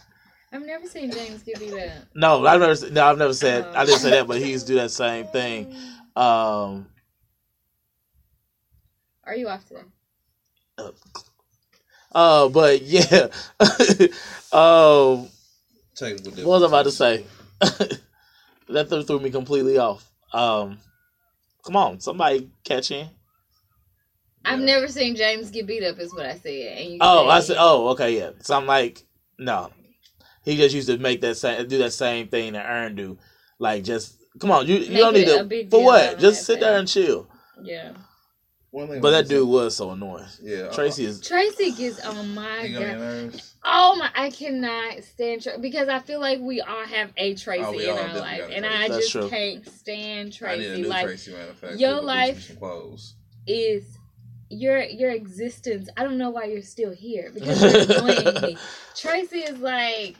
[0.53, 2.05] I've never seen James give you that.
[2.15, 2.89] no, I've never.
[2.91, 3.65] No, I've never said.
[3.75, 5.75] I didn't say that, but he used to do that same thing.
[6.15, 6.87] Um,
[9.25, 9.81] Are you off today?
[10.77, 10.91] uh,
[12.13, 13.27] but yeah.
[14.51, 15.27] um,
[15.95, 17.25] Technical What was I about to say?
[17.59, 20.09] that threw, threw me completely off.
[20.33, 20.77] Um,
[21.65, 23.07] come on, somebody catch in.
[24.45, 24.65] I've Yeah.
[24.65, 25.99] never seen James get beat up.
[25.99, 26.77] Is what I said.
[26.77, 28.31] And you Oh, I said- said, oh, okay, yeah.
[28.41, 29.03] So I'm like,
[29.37, 29.69] no,
[30.43, 33.17] he just used to make that same, do that same thing that Aaron do,
[33.59, 36.19] like just come on, you you don't need to big for what?
[36.19, 37.27] Just that sit there and chill.
[37.61, 37.93] Yeah.
[38.73, 40.25] One thing But that dude was so annoying.
[40.41, 43.41] yeah, uh, Tracy is Tracy gets on my He got on your god.
[43.63, 44.09] Oh my!
[44.15, 47.89] I cannot stand Tracy because I feel like we all have a Tracy Oh, in
[47.89, 49.29] our life, and I That's just true.
[49.29, 50.81] can't stand I need a Tracy.
[50.81, 51.79] new Like Tracy, matter of fact.
[51.79, 53.13] your We'll life- clothes.
[53.45, 53.83] is
[54.49, 55.87] your your existence.
[55.95, 58.57] I don't know why you're still here because you're annoying me.
[58.95, 60.15] Tracy is like,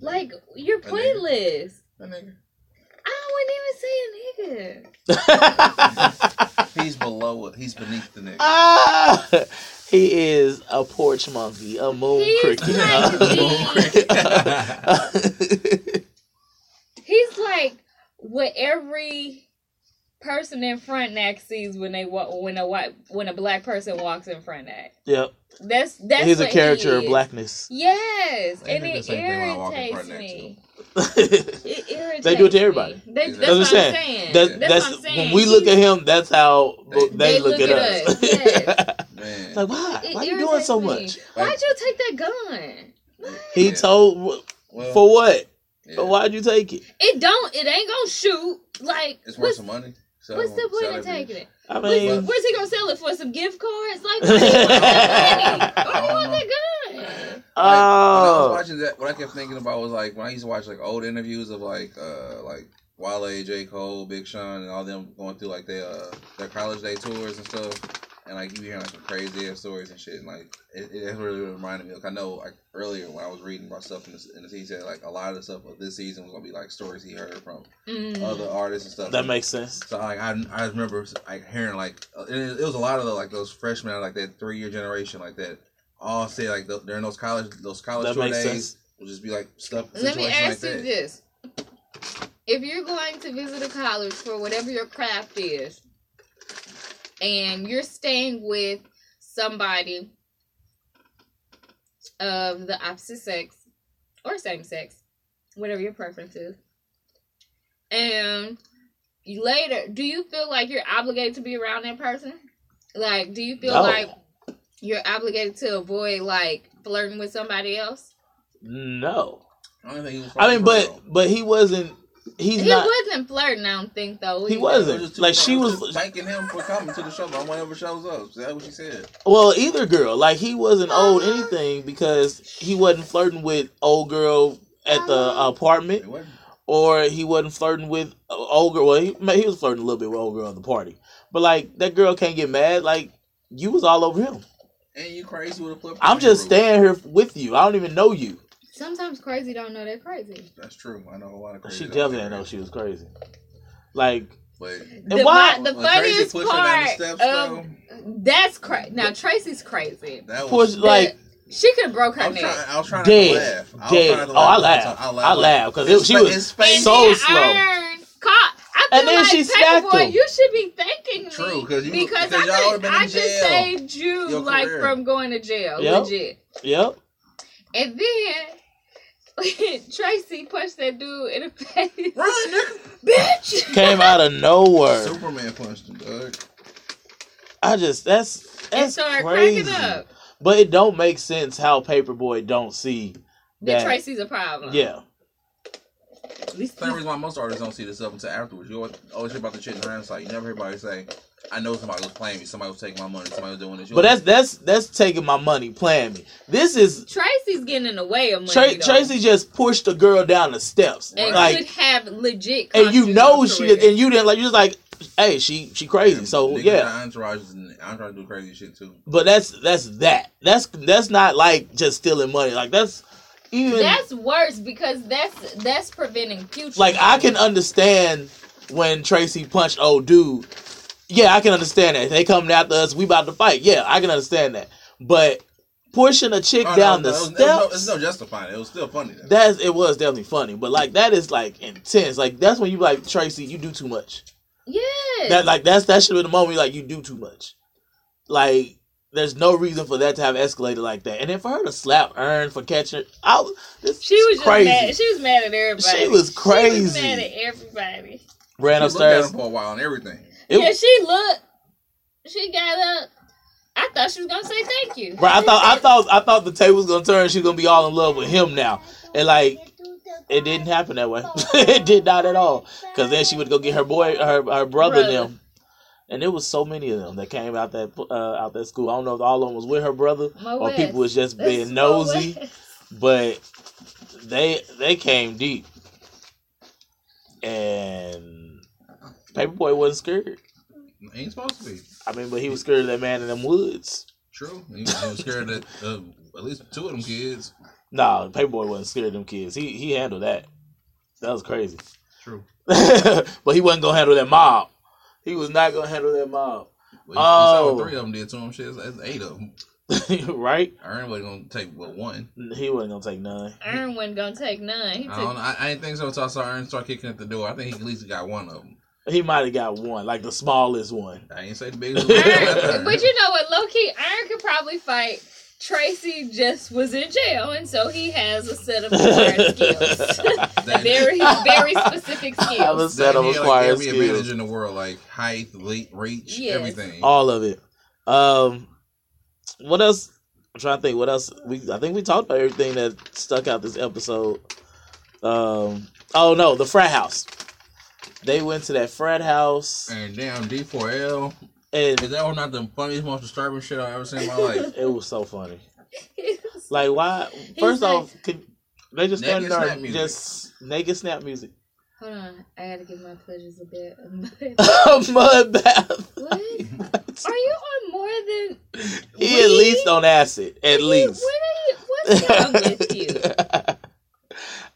[0.00, 0.88] like you're A nigga.
[0.90, 1.82] pointless.
[2.00, 2.34] Nigga.
[3.42, 4.52] I wouldn't even say a
[5.12, 6.68] nigga.
[6.82, 7.54] He's below it.
[7.56, 8.36] He's beneath the nigga.
[8.40, 9.28] ah,
[9.90, 12.76] he is a porch monkey, a moon He's cricket.
[13.68, 14.06] crazy.
[17.04, 17.74] He's like
[18.18, 19.48] what every
[20.22, 23.96] person in front neck sees when they walk when a white when a black person
[23.98, 24.94] walks in front neck.
[25.04, 27.68] yep, That's that's he's a what character he of blackness.
[27.70, 30.38] Yes, I and it the same thing when I walk in irritates front next to
[30.38, 30.58] me.
[31.64, 33.02] It irritates They do it to everybody.
[33.06, 34.32] They, that's, That's what what I'm I'm saying.
[34.32, 35.16] That's, That's, that's what I'm saying.
[35.28, 36.04] when we look at him.
[36.04, 38.08] That's how they, They look, look at, at us.
[38.08, 38.96] us, yes.
[39.14, 39.54] Man.
[39.54, 40.00] like why?
[40.04, 40.86] it Why you doing so me.
[40.86, 41.18] much?
[41.34, 43.30] Why'd you take that gun?
[43.54, 43.74] He Yeah.
[43.74, 45.46] told Well, for what?
[45.86, 46.00] yeah.
[46.02, 46.82] Why'd you take it?
[47.00, 47.54] It don't.
[47.54, 48.60] It ain't gonna shoot.
[48.80, 49.94] Like It's worth some money.
[50.22, 51.04] Sell what's the point sell in that bitch.
[51.04, 51.48] taking it?
[51.68, 53.14] I What's- mean, where's he gonna sell it for?
[53.14, 54.02] Some gift cards?
[54.04, 55.90] Like, why do you want that money?
[55.90, 56.96] Why do you want that gun?
[56.96, 57.06] Like,
[57.54, 60.30] when I was oh, watching that, what I kept thinking about was like when I
[60.30, 63.64] used to watch like old interviews of like uh like Wale, J.
[63.66, 67.38] Cole, Big Sean, and all them going through like their uh, their college day tours
[67.38, 67.72] and stuff.
[68.26, 71.16] And like you hearing like some crazy ass stories and shit, and like it, it
[71.16, 71.94] really reminded me.
[71.94, 74.48] Like I know like earlier when I was reading about stuff in the in the
[74.48, 76.70] he said like a lot of the stuff of this season was gonna be like
[76.70, 78.22] stories he heard from Mm.
[78.22, 79.10] other artists and stuff.
[79.10, 79.84] that makes sense.
[79.88, 83.06] So like I, I remember like hearing like uh, it, it was a lot of
[83.06, 85.58] the, like those freshmen like that three year generation like that
[86.00, 88.76] all say like the, during those college those college That tour makes days sense.
[89.00, 90.82] will just be like stuff Let me ask like you that.
[90.84, 91.22] this:
[92.46, 95.80] If you're going to visit a college for whatever your craft is,
[97.22, 98.80] and you're staying with
[99.20, 100.10] somebody
[102.20, 103.56] of the opposite sex
[104.24, 104.96] or same sex,
[105.54, 106.56] whatever your preference is,
[107.90, 108.58] and
[109.26, 112.32] later, do you feel like you're obligated to be around that person?
[112.94, 113.82] Like, do you feel No.
[113.82, 114.08] like
[114.80, 118.14] you're obligated to avoid like flirting with somebody else?
[118.60, 119.46] No,
[119.84, 121.02] I think he was I mean, but real.
[121.08, 121.92] but he wasn't.
[122.38, 122.86] He's he not.
[122.86, 124.46] wasn't flirting, I don't think though.
[124.46, 124.62] He either.
[124.62, 125.00] wasn't.
[125.00, 127.46] It just too- like, she it was- thanking him for coming to the show on
[127.46, 128.28] whenever shows up.
[128.30, 129.06] Is that what she said?
[129.26, 131.00] Well, either girl, like he wasn't uh-huh.
[131.16, 135.48] owed anything because he wasn't flirting with old girl at the uh-huh.
[135.48, 136.30] apartment, It wasn't.
[136.66, 138.86] or he wasn't flirting with old girl.
[138.86, 140.96] Well, he he was flirting a little bit with old girl at the party,
[141.32, 142.82] but like that girl can't get mad.
[142.84, 143.10] Like
[143.50, 144.44] you was all over him.
[144.94, 145.96] And you crazy with a flip.
[146.00, 147.56] I'm just staying here with you.
[147.56, 148.38] I don't even know you.
[148.74, 150.50] Sometimes crazy don't know they're crazy.
[150.56, 151.04] That's true.
[151.12, 151.76] I know a lot of crazy.
[151.78, 153.06] She definitely didn't know she was crazy.
[153.94, 154.24] Like
[154.58, 157.66] But The, why- the funniest pushed her down the part steps, of
[158.24, 158.90] that's crazy.
[158.92, 160.22] Now Tracy's crazy.
[160.26, 160.78] that push was.
[160.78, 161.16] like
[161.50, 162.42] she could have broke her I was, neck.
[162.54, 163.28] trying, I was trying Dead.
[163.28, 163.74] to laugh.
[163.74, 164.14] I was dead.
[164.14, 164.84] trying to Oh, I laugh.
[164.86, 165.00] laughed.
[165.02, 167.36] I laughed because she was his face- so slow.
[168.20, 168.56] Caught.
[168.74, 170.12] I And then like she smacked Paper Boi, him.
[170.12, 171.30] you should be thanking me.
[171.30, 174.68] True, 'cause you- because because y'all I, would've could, been I just saved you like
[174.80, 176.02] from going to jail, Yep.
[176.04, 176.38] legit.
[176.62, 176.96] Yep.
[177.74, 178.58] And then
[179.92, 182.16] Tracy punched that dude in the face.
[182.16, 182.78] Run, nigga.
[183.04, 183.74] Bitch.
[183.74, 185.02] Came out of nowhere.
[185.04, 186.36] Superman punched him, dog.
[187.62, 189.62] I just that's that's started crazy.
[189.70, 190.06] cracking up.
[190.40, 193.12] But it don't make sense how Paper Boi don't see
[193.62, 193.84] That that.
[193.84, 194.74] Tracy's a problem.
[194.74, 195.00] Yeah.
[196.42, 198.68] At least The reason why most artists don't see this up until afterwards.
[198.68, 200.22] You always, always hear about the shit in hindsight.
[200.24, 201.06] You never hear anybody say,
[201.50, 202.44] "I know somebody was playing me.
[202.44, 203.30] Somebody was taking my money.
[203.30, 206.24] Somebody was doing this." You But that's that's that's taking my money, playing me.
[206.48, 208.52] This is Tracy's getting in the way of money.
[208.52, 208.84] Tra- though.
[208.84, 212.70] Tracy just pushed a girl down the steps, and like, could have legit.
[212.74, 214.76] and you know constitutional she and you didn't like You're just like,
[215.16, 216.24] hey, she she crazy.
[216.24, 218.94] So Niggas yeah, got Entourages and entourage do crazy shit too.
[219.06, 220.30] but that's that's that.
[220.42, 222.52] That's that's not like just stealing money.
[222.52, 223.02] Like that's
[223.52, 226.80] even That's worse because that's that's preventing future.
[226.80, 228.30] like I can understand
[228.70, 230.46] when Tracy punched old dude.
[231.08, 232.10] Yeah, I can understand that.
[232.10, 233.60] They coming after us, we about to fight.
[233.62, 234.68] Yeah, I can understand that.
[235.00, 235.42] But
[235.92, 237.74] pushing a chick Oh, down no, the no, it was- it was no- steps.
[237.74, 238.54] It's no justifying it.
[238.54, 239.12] It was still funny.
[239.14, 239.28] Though.
[239.28, 242.16] That's it was definitely funny, but like that is like intense.
[242.16, 244.22] Like that's when you like Tracy, you do too much.
[244.66, 244.80] Yeah.
[245.28, 247.54] That like that's that should be the moment like you do too much.
[248.28, 248.76] Like
[249.12, 251.20] there's no reason for that to have escalated like that.
[251.20, 254.44] And then for her to slap Earn for catching, I was this she was just
[254.48, 254.70] crazy.
[254.70, 254.96] mad.
[254.96, 255.98] She was mad at everybody.
[255.98, 256.64] She was crazy.
[256.64, 256.82] She crazy.
[256.84, 258.20] was mad at everybody.
[258.58, 259.30] Ran She looked at upstairs.
[259.32, 260.18] for a while and everything.
[260.52, 261.40] It- yeah, she looked.
[262.26, 263.08] She got up.
[263.74, 265.16] I thought she was gonna say thank you.
[265.16, 267.28] Right, I thought I thought I thought the table was gonna turn.
[267.30, 268.82] She's gonna be all in love with him now,
[269.14, 269.58] and like
[270.28, 271.22] it didn't happen that way.
[271.54, 272.66] it did not at all.
[272.94, 275.12] Because then she would go get her boy, her her brother, and Brother.
[275.12, 275.40] them,
[276.10, 278.90] and there was so many of them that came out that uh, out that school.
[278.90, 280.76] I don't know if all of them was with her brother Mo or West.
[280.76, 282.36] people was just being nosy,
[282.90, 283.40] but
[284.22, 285.66] they they came deep,
[287.42, 288.41] and
[289.34, 290.38] Paper Boi wasn't scared.
[290.98, 291.80] He Ain't supposed to be.
[292.06, 294.06] I mean, but he was scared of that man in them woods.
[294.32, 294.64] True.
[294.68, 296.00] He, he was scared that uh,
[296.38, 297.52] at least two of them kids.
[297.90, 299.54] Nah, Paper Boi wasn't scared of them kids.
[299.54, 300.46] He he handled that.
[301.20, 301.78] That was crazy.
[302.22, 302.44] True.
[302.66, 304.68] but he wasn't gonna handle that mob.
[305.24, 306.68] He was not gonna handle that mob,
[307.06, 307.74] But you, you saw Oh.
[307.74, 308.50] what three of them did to him.
[308.52, 309.52] Shit, that's eight of them.
[310.36, 310.72] right?
[310.84, 312.28] Aaron wasn't gonna take but one.
[312.54, 313.54] He wasn't gonna take none.
[313.64, 314.96] Aaron wasn't gonna take none.
[314.96, 315.40] He I don't know.
[315.40, 317.48] I, I didn't think so until I saw Aaron start kicking at the door.
[317.48, 318.76] I think he at least got one of them.
[319.08, 321.22] He might have got one, like the smallest one.
[321.34, 322.08] I ain't say the biggest.
[322.08, 322.84] Aaron, one.
[322.84, 325.22] but you know what, low key, Aaron could probably fight.
[325.58, 329.98] Tracy just was in jail, and so he has a set of acquired skills.
[330.64, 332.76] That- very, very specific I skills.
[332.76, 335.86] was set of he had, like, acquired every advantage in the world, like height, le-
[335.92, 336.56] reach, Yes.
[336.56, 337.02] everything.
[337.04, 337.60] All of it.
[338.08, 338.66] Um,
[339.60, 340.10] what else?
[340.54, 340.98] I'm trying to think.
[340.98, 341.30] What else?
[341.46, 344.40] We I think we talked about everything that stuck out this episode.
[345.22, 345.86] Um.
[346.14, 347.24] Oh no, the frat house.
[348.24, 351.34] They went to that frat house, And damn, D4L.
[351.72, 354.36] and Is that one not the funniest, most disturbing shit I've ever seen in my
[354.36, 354.72] life?
[354.76, 355.58] it was so funny.
[356.70, 357.28] Like why?
[357.58, 358.46] First like- off, could
[358.94, 360.00] they just stand Naked there snap music.
[360.00, 361.50] just naked snap music?
[362.00, 363.98] Hold on, I gotta give my pleasures a bit.
[364.58, 366.12] A mud bath.
[366.16, 366.32] what?
[366.32, 368.58] Are you on more than?
[369.18, 369.58] He at weed?
[369.58, 370.58] least on acid.
[370.62, 371.22] At You- least.
[371.22, 371.76] What are you?
[372.16, 373.41] What's wrong with you?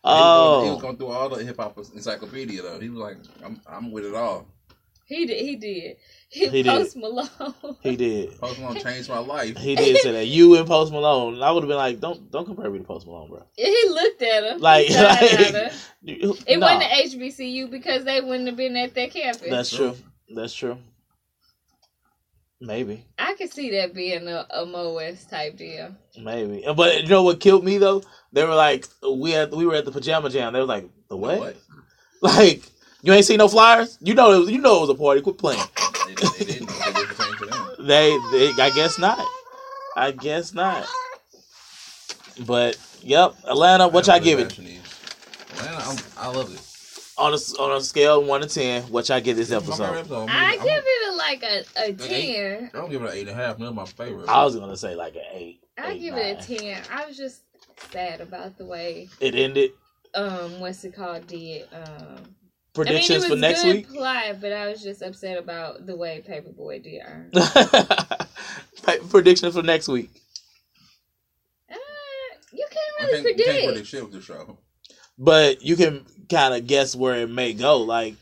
[0.06, 2.78] He was, going, he was oh, going through all the hip hop encyclopedia though.
[2.78, 4.46] He was like, "I'm, I'm with it all."
[5.06, 5.44] He did.
[5.44, 5.96] He did.
[6.28, 6.66] He, He did.
[6.66, 7.28] Post Malone.
[7.80, 8.38] he did.
[8.40, 9.56] Post Malone changed my life.
[9.56, 10.26] He did say that.
[10.26, 11.40] You and Post Malone.
[11.40, 13.42] I would have been like, don't don't compare me to Post Malone, bro.
[13.56, 14.58] he looked at her.
[14.58, 15.70] Like, like at her.
[16.02, 19.48] It nah, wasn't the HBCU because they wouldn't have been at that campus.
[19.48, 19.92] That's True.
[19.92, 20.36] true.
[20.36, 20.78] That's true.
[22.60, 25.94] Maybe, I could see that being a, a Mo West type deal.
[26.18, 26.64] maybe.
[26.74, 28.02] But you know what killed me though?
[28.32, 30.54] They were like, we had we were at the pajama jam.
[30.54, 31.38] They were like, the what?
[31.38, 31.56] What?
[32.22, 32.62] Like,
[33.02, 33.98] you ain't seen no flyers?
[34.00, 35.20] You know, it was, you know it was a party.
[35.20, 35.62] Quit playing.
[36.06, 36.68] They, they didn't.
[36.68, 37.68] They did the same to them.
[37.78, 39.24] They, they, I guess not.
[39.94, 40.88] I guess not.
[42.46, 43.86] But yep, Atlanta.
[43.88, 46.65] What y'all give it Atlanta, I'm, I love it.
[47.18, 48.82] On a on a scale of one to ten?
[48.84, 49.84] What y'all give this episode?
[49.96, 50.28] episode.
[50.28, 52.36] I I'm- give it a, like a, a An eight.
[52.36, 52.70] 10.
[52.74, 53.56] I don't give it an eight and a half.
[53.58, 54.28] That's my favorite.
[54.28, 55.60] I was gonna say like an eight.
[55.78, 56.24] I eight, give nine.
[56.26, 56.82] it a 10.
[56.92, 57.40] I was just
[57.90, 59.70] sad about the way, It ended.
[60.14, 61.66] um, what's it called, did.
[61.72, 62.22] Um,
[62.74, 63.88] Predictions I mean, it for was next good week.
[63.88, 67.30] Plot, but I was just upset about the way Paper Boi did earn.
[69.08, 70.10] Predictions for next week.
[71.70, 71.74] Uh,
[72.52, 73.66] you can't I really think you can't predict.
[73.68, 74.58] predict shit with the show.
[75.18, 77.78] But you can kind of guess where it may go.
[77.78, 78.14] Like,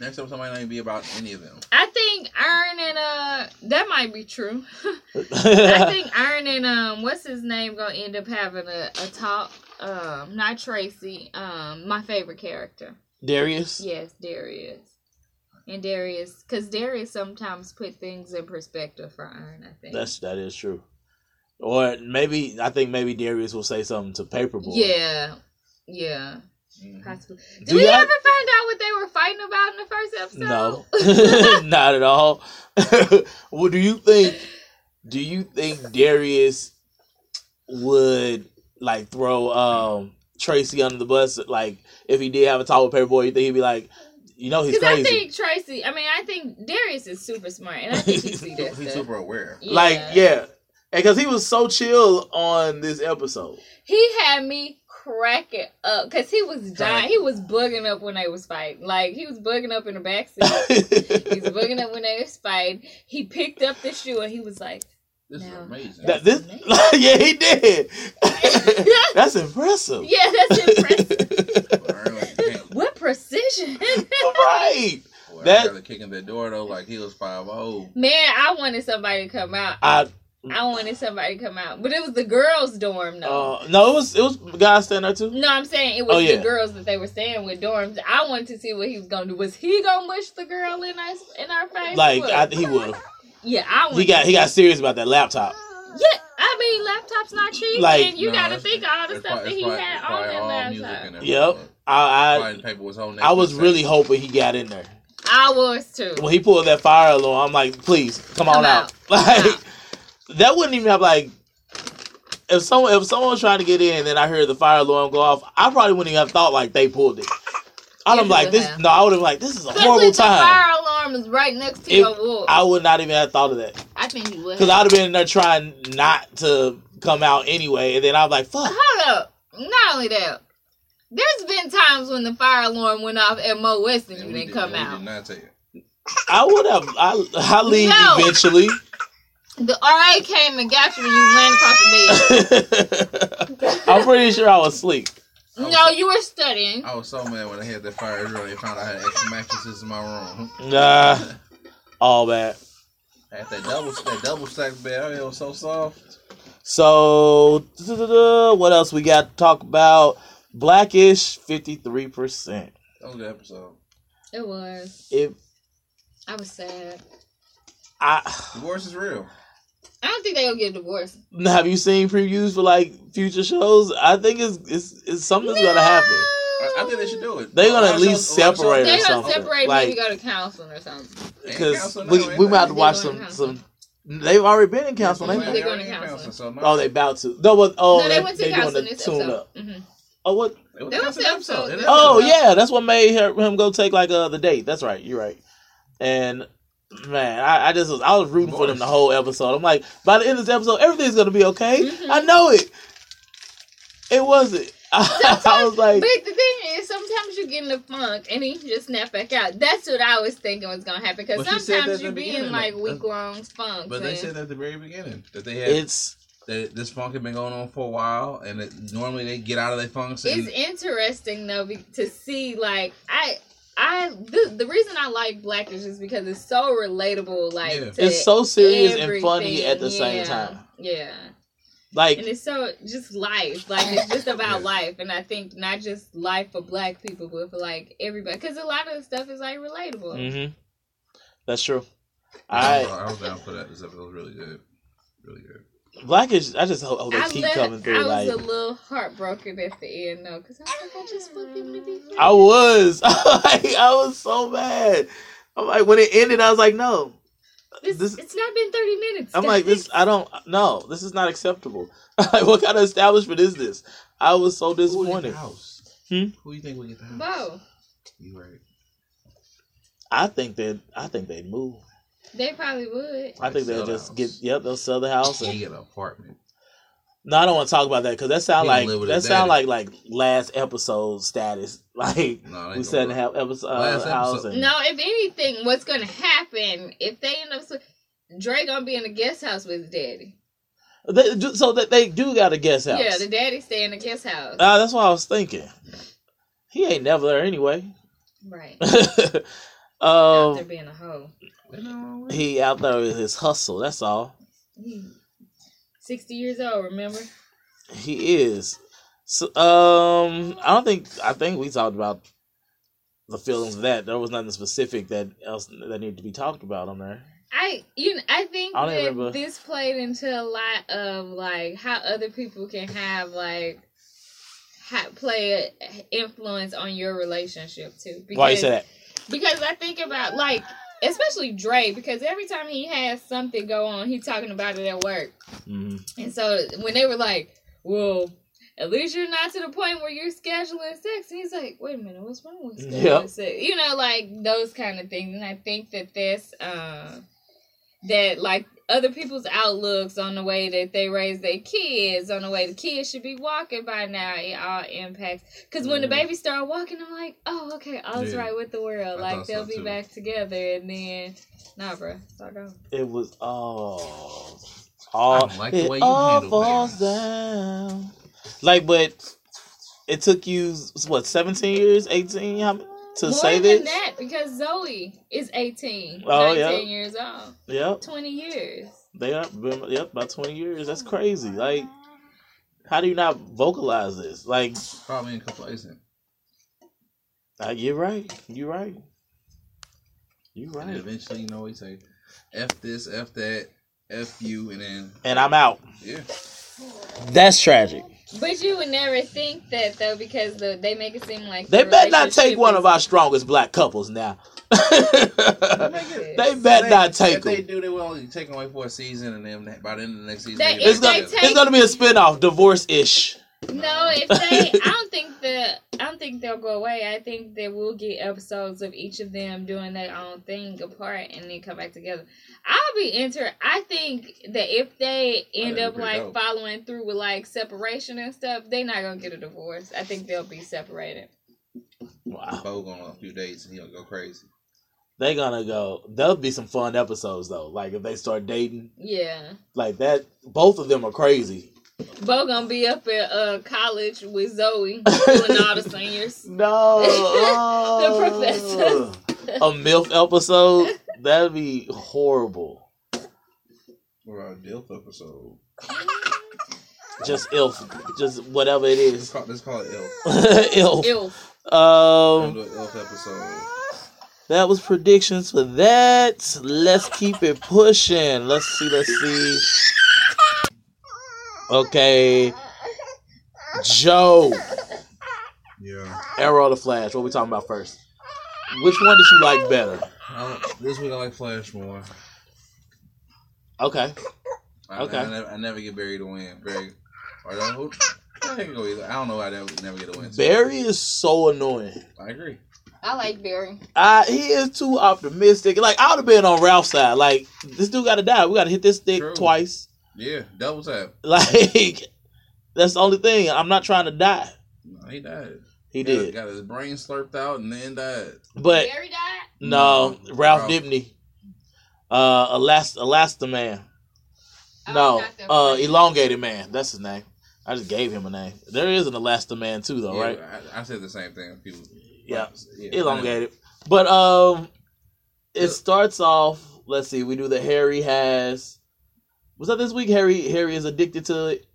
[0.00, 1.58] Next episode might not even be about any of them.
[1.70, 4.64] I think Iron and uh that might be true.
[5.14, 9.06] I I think Iron and um what's his name gonna end up having a, a
[9.08, 9.52] talk.
[9.78, 12.94] Um not Tracy, um my favorite character.
[13.22, 13.82] Darius.
[13.82, 14.80] Yes, Darius.
[15.68, 19.92] And Darius cause Darius sometimes put things in perspective for Iron, I think.
[19.94, 20.82] That's that is true.
[21.58, 24.72] Or maybe I think maybe Darius will say something to Paper Boi.
[24.72, 25.34] Yeah.
[25.86, 26.36] Yeah.
[26.82, 27.04] Mhm.
[27.04, 27.36] Possibly.
[27.58, 30.14] Did Do we y'all- ever find out what they were fighting about in the first
[30.18, 31.60] episode?
[31.60, 32.42] No, not at all.
[33.50, 34.36] well, do you think?
[35.08, 36.72] Do you think Darius
[37.68, 38.46] would
[38.80, 41.38] like throw um Tracy under the bus?
[41.46, 43.88] Like, if he did have a talk with Paper Boi, you think he'd be like,
[44.36, 47.76] you know, he's Because I think Tracy, I mean, I think Darius is super smart,
[47.82, 49.58] and I think he see that He's super aware.
[49.62, 50.46] Like, yeah,
[50.92, 53.58] and because he was so chill on this episode.
[53.84, 57.08] He had me cracking up because he was dying.
[57.08, 58.86] He was bugging up when they was fighting.
[58.86, 61.24] Like he was bugging up in the backseat.
[61.32, 62.82] he was bugging up when they was fighting.
[63.06, 64.82] He picked up the shoe and he was like,
[65.30, 65.48] This No.
[65.48, 66.06] is amazing.
[66.06, 66.42] that this,
[66.92, 67.90] yeah, he did.
[69.14, 70.04] That's impressive.
[70.04, 71.80] "Yeah, that's impressive.
[71.88, 75.00] Alright, what precision, right.
[75.32, 77.88] Boy, That- I kicking that door though, like he was five oh.
[77.94, 78.32] man!
[78.36, 79.76] I wanted somebody to come out.
[79.82, 80.08] I
[80.50, 83.56] I wanted somebody to come out, but it was the girls' dorm though.
[83.56, 85.30] uh, no, it was it was guys standing there too.
[85.38, 86.36] no, I'm saying it was Oh, yeah.
[86.36, 87.98] the girls that they were staying with dorms.
[88.08, 89.36] I wanted to see what he was gonna do.
[89.36, 91.96] Was he gonna mush the girl in our in our face?
[91.96, 92.94] Like I, he would
[93.42, 95.54] yeah, I wanted He got to he got serious about that laptop.
[95.90, 99.08] Yeah, I mean, laptops not cheap, Like- and you No, got to think of all
[99.08, 101.06] the stuff probably- that he probably- had on that all laptop.
[101.06, 101.22] in there.
[101.24, 101.58] Yep.
[101.86, 104.84] I I, paper was I was really hoping he got in there.
[105.30, 106.14] I was too.
[106.20, 108.84] When he pulled that fire alarm, I'm like, please come on out.
[108.84, 108.92] out.
[109.10, 109.54] Like Come
[110.36, 111.30] that wouldn't even have like.
[112.48, 114.80] If someone if someone was trying to get in and then I heard the fire
[114.80, 117.26] alarm go off, I probably wouldn't even have thought like they pulled it.
[118.06, 118.66] I'd have like this.
[118.66, 118.80] have.
[118.80, 120.38] No, I would have like this is a Especially horrible if the time.
[120.42, 122.44] fire alarm is right next to If- your wall.
[122.48, 124.58] I would not even have thought of that I think you would.
[124.58, 128.30] because I'd have been in there trying not to come out anyway, and then I'm
[128.30, 128.72] like, fuck.
[128.74, 129.34] Hold up.
[129.58, 130.40] Not only that,
[131.12, 134.54] there's been times when the fire alarm went off at Mo West and you didn't
[134.54, 134.98] come out.
[134.98, 135.82] Did not tell you.
[136.28, 136.88] I would have.
[136.98, 138.16] I I leave No.
[138.18, 138.68] eventually.
[139.60, 143.80] The RA came and got you when you ran across the bed.
[143.88, 145.08] I'm pretty sure I was asleep.
[145.58, 146.82] no, you were studying.
[146.84, 148.46] I was so mad when I had that fire drill.
[148.46, 150.50] They found out I had extra mattresses in my room.
[150.70, 151.18] Nah,
[152.00, 152.56] all bad.
[153.30, 155.02] I had that double that double stack bed.
[155.02, 156.18] Oh, it was so soft.
[156.62, 157.58] So,
[158.56, 160.16] what else we got to talk about?
[160.54, 162.46] Blackish, 53%.
[163.00, 163.72] That was a good episode.
[164.32, 165.06] It was.
[165.10, 165.32] If
[166.26, 167.02] I was sad.
[168.00, 168.22] I
[168.54, 169.26] Divorce is real.
[170.02, 171.18] I don't think they gonna get divorced.
[171.44, 173.92] have you seen previews for like future shows?
[173.92, 176.08] I think it's it's, it's something's gonna happen.
[176.10, 177.54] I, I think they should do it.
[177.54, 179.88] They're gonna at least shows- a lot of shows- separate or They're gonna separate, Like-
[179.88, 181.32] maybe go to counseling or something.
[181.44, 183.64] Because we now, we ain't might have to watch some to some.
[184.06, 185.38] They've already been in counseling.
[185.40, 186.32] They're They're going to in counseling.
[186.32, 186.62] so no.
[186.62, 187.38] Oh, they about to.
[187.42, 189.34] No, but oh, no, they they, went to they doing counseling the this tune episode.
[189.34, 189.54] up.
[189.54, 189.82] Mhm.
[190.24, 190.56] Oh, what?
[190.76, 191.66] They was That was episode.
[191.68, 194.38] They That was Oh yeah, that's what made her, him go take like uh the
[194.38, 194.66] date.
[194.66, 195.00] That's right.
[195.00, 195.38] You're right.
[196.00, 196.46] And
[197.08, 199.54] man, I, I just was I was rooting for them the whole episode.
[199.54, 201.84] I'm like, by the end of this episode, everything's gonna be okay.
[201.84, 202.10] Mhm.
[202.10, 202.70] I know it.
[204.10, 204.72] It wasn't.
[204.92, 208.50] I, was like, but the thing is, sometimes you get in a funk and then
[208.50, 209.56] you just snap back out.
[209.56, 212.08] That's what I was thinking was gonna happen because But she said that sometimes you
[212.08, 213.88] the be in like week long funk.
[213.88, 217.12] But they and- said at the very beginning that they had it's that this funk
[217.12, 219.86] had been going on for a while, and that normally they get out of their
[219.86, 220.18] funk.
[220.24, 223.38] And, It's interesting though to see like I
[223.76, 227.52] I the, the reason I like Blackish is just because it's so relatable.
[227.52, 227.92] Like Yeah.
[227.96, 230.58] it's so serious and funny at the same time.
[230.78, 231.14] Yeah,
[231.94, 233.68] Like and it's so just life.
[233.70, 237.50] Like it's just about life, and I think not just life for Black people, but
[237.50, 238.36] for like everybody.
[238.36, 240.46] Because a lot of the stuff is like relatable.
[240.46, 240.52] hmm
[241.46, 241.84] That's true.
[242.48, 243.68] I, I I was down for that.
[243.68, 244.60] This episode was really good,
[245.24, 245.64] really good.
[246.04, 246.54] Blackish.
[246.54, 247.96] I just hope, hope they I, keep let- coming through.
[247.96, 251.06] I was like a little heartbroken at the end though, because I was like, I
[251.08, 253.02] just want them to I was.
[253.44, 255.08] like, I was so mad.
[255.56, 257.12] I'm like when it ended, I was like, no.
[257.82, 259.34] This, This- it's not been thirty minutes.
[259.34, 259.88] I'm like this.
[259.94, 260.28] I don't.
[260.46, 261.88] No, this is not acceptable.
[262.18, 263.82] like, what kind of establishment is this?
[264.20, 265.32] I was so Who would get disappointed.
[265.32, 265.98] the house?
[266.08, 266.24] Hmm?
[266.42, 267.18] Who you think would get the house?
[267.18, 267.60] Bow.
[268.18, 268.58] You right.
[270.10, 270.80] I think that.
[270.96, 271.76] I think they'd move.
[272.34, 273.34] They probably would.
[273.40, 274.16] I think they'll just house.
[274.16, 274.30] get.
[274.40, 275.40] Yep, they'll sell the house.
[275.42, 276.36] And, get an apartment.
[277.24, 279.66] no, I don't want to talk about that because that sound like that sound daddy.
[279.66, 281.82] like like last episode status.
[282.00, 284.44] Like No, we said in have episode uh, house.
[284.44, 287.62] And, No, if anything, what's gonna happen if they end up?
[287.62, 290.36] sw- Dre gonna be in the guest house with his daddy.
[291.06, 293.00] They- so that they do got a guest house.
[293.00, 294.56] Yeah, the daddy stay in the guest house.
[294.58, 295.68] Ah, that's what I was thinking.
[296.68, 297.84] He ain't never there anyway.
[298.48, 298.76] right.
[300.02, 301.28] Out there um, being a hoe.
[301.72, 302.36] Ain't nothing wrong with it.
[302.36, 303.78] he out there with his hustle.
[303.78, 304.34] That's all.
[304.76, 305.02] He
[306.00, 306.84] Sixty years old.
[306.86, 307.20] Remember?
[307.92, 308.78] He is.
[309.24, 311.06] So, um, I don't think.
[311.22, 312.22] I think we talked about
[313.28, 314.06] the feelings of that.
[314.06, 317.22] There was nothing specific that else that needed to be talked about on there.
[317.52, 319.30] I you know, I think I that remember.
[319.30, 323.80] this played into a lot of like how other people can have like
[324.88, 328.24] ha- play a influence on your relationship too.
[328.34, 328.86] Why you say that?
[329.28, 330.64] Because I think about like
[331.02, 335.02] especially Dre because every time he has something go on, he talking about it at
[335.02, 335.32] work.
[335.66, 338.30] hmm And so when they were like, "Well,"
[338.78, 341.30] at least you're not to the point where you're scheduling sex.
[341.30, 343.28] And he's like, wait a minute, what's wrong with scheduling Yep.
[343.28, 343.52] sex?
[343.60, 345.34] You know, like those kind of things.
[345.34, 347.16] And I think that this, uh,
[348.08, 352.50] that like other people's outlooks on the way that they raise their kids, on the
[352.50, 355.44] way the kids should be walking by now, it all impacts.
[355.70, 356.10] Because when the Mhm.
[356.10, 358.40] babies start walking, I'm like, oh, okay, all's Yeah.
[358.40, 359.20] right with the world.
[359.20, 359.84] I like they'll be too.
[359.84, 361.36] back together, and then,
[361.76, 362.74] nah, bro, start over.
[362.90, 364.60] It was all,
[365.12, 367.00] all don't like the it way you all falls things.
[367.00, 368.10] down.
[368.62, 369.36] Like, but
[370.08, 370.74] it took you
[371.06, 372.80] what seventeen years, eighteen, how,
[373.20, 373.84] to More say than this?
[373.84, 376.70] that, because Zoe is 18, Oh, 19 yeah.
[376.78, 377.54] years old.
[377.66, 378.88] Yep, 20 years.
[379.14, 379.46] they are.
[379.48, 380.86] Been, yep, about twenty years.
[380.86, 381.50] That's crazy.
[381.50, 381.84] Like,
[382.88, 384.46] how do you not vocalize this?
[384.46, 384.74] Like,
[385.06, 385.98] Probably in complacent.
[387.64, 388.32] uh, you're right.
[388.48, 388.94] You're right.
[390.54, 390.96] You're And right.
[390.96, 391.98] eventually, you know, he say,
[392.52, 393.68] "F this, F that,
[394.10, 395.80] F you," and then And I'm out.
[396.02, 396.20] yeah,
[397.32, 398.02] That's tragic.
[398.38, 401.66] But you would never think that, though, because the, they make it seem like.
[401.68, 404.38] They the better not take one of our strongest black couples now.
[404.70, 404.76] they
[406.54, 408.90] better They- not take If they do, they will only take them away for a
[408.90, 411.36] season, and then by the end of the next season, They- they It's gonna, they
[411.38, 413.36] it's gonna be a spinoff, divorce ish.
[413.68, 417.12] No, if they, I don't think the, I don't think they'll go away.
[417.14, 421.26] I think that we'll get episodes of each of them doing their own thing apart
[421.30, 422.24] and then come back together.
[422.64, 423.50] I'll be inter.
[423.62, 426.34] I think that if they end up like dope.
[426.34, 429.92] following through with like separation and stuff, they're not gonna get a divorce.
[429.96, 431.28] I think they'll be separated.
[432.24, 432.60] Wow.
[432.64, 434.46] Bow going on a few dates, and he'll go crazy.
[435.18, 436.02] They gonna go.
[436.08, 437.66] There'll be some fun episodes though.
[437.66, 440.24] Like if they start dating, Yeah, like that.
[440.44, 441.74] Both of them are crazy.
[442.22, 446.44] Bow gonna be up at uh college with Zoe doing all the seniors.
[446.48, 447.00] No.
[448.00, 449.12] The professor.
[449.54, 450.98] a MILF episode.
[451.20, 452.88] That'd be horrible.
[454.24, 455.58] What about a DILF episode?
[457.26, 458.18] Just ilf.
[458.18, 459.12] Just whatever it is.
[459.12, 459.30] Let's is.
[459.30, 460.64] call, let's call it ILF.
[460.72, 461.04] ilf.
[461.04, 461.76] Ew.
[461.76, 463.62] Um, do ILF episode.
[464.48, 466.58] that was predictions for that.
[466.62, 468.46] Let's keep it pushing.
[468.46, 468.88] Let's see.
[468.88, 469.58] Let's see.
[471.70, 472.52] Okay,
[473.84, 474.52] Joe.
[475.80, 476.20] Yeah.
[476.38, 477.14] Arrow or the Flash?
[477.14, 477.98] What we talking about first?
[478.82, 480.00] Which one did you like better?
[480.28, 482.02] I, this week I like Flash more.
[483.80, 484.12] Okay.
[484.88, 485.18] I, Okay.
[485.18, 486.56] I, never, I never get Barry to win.
[486.64, 486.90] Barry.
[487.44, 487.90] Or don't, who,
[488.42, 489.04] I go either.
[489.04, 490.30] I don't know why I never, never get a win.
[490.36, 492.02] Barry is so annoying.
[492.18, 492.58] I agree.
[493.02, 493.78] I like Barry.
[493.96, 495.78] Uh, he is too optimistic.
[495.78, 497.14] Like I would have been on Ralph's side.
[497.14, 498.44] Like this dude got to die.
[498.46, 499.34] We got to hit this stick True.
[499.34, 499.88] twice.
[500.16, 501.14] Yeah, double tap.
[501.22, 502.02] Like
[502.74, 503.50] that's the only thing.
[503.50, 504.48] I'm not trying to die.
[504.84, 505.60] No, he died.
[505.90, 508.32] He Got- did, Got his brain slurped out and then died.
[508.54, 509.48] but Barry died.
[509.60, 510.70] no, No, Ralph Ralph.
[510.70, 511.10] Dibny,
[512.10, 513.82] uh, Elast Elastaman.
[514.88, 516.72] Oh, No, uh, elongated man.
[516.72, 517.22] That's his name.
[517.66, 518.54] I just gave him a name.
[518.72, 520.40] There is an Elastaman too, though, yeah, right?
[520.74, 521.56] I, I said the same thing.
[521.62, 521.80] People.
[522.26, 522.46] Yeah.
[522.76, 523.52] yeah elongated.
[523.88, 524.68] But um,
[525.54, 525.66] it Yeah.
[525.68, 526.64] starts off.
[526.86, 527.22] Let's see.
[527.22, 528.78] We do the Harry has.
[529.60, 530.08] Was that this week?
[530.08, 531.66] Harry Harry is addicted to it.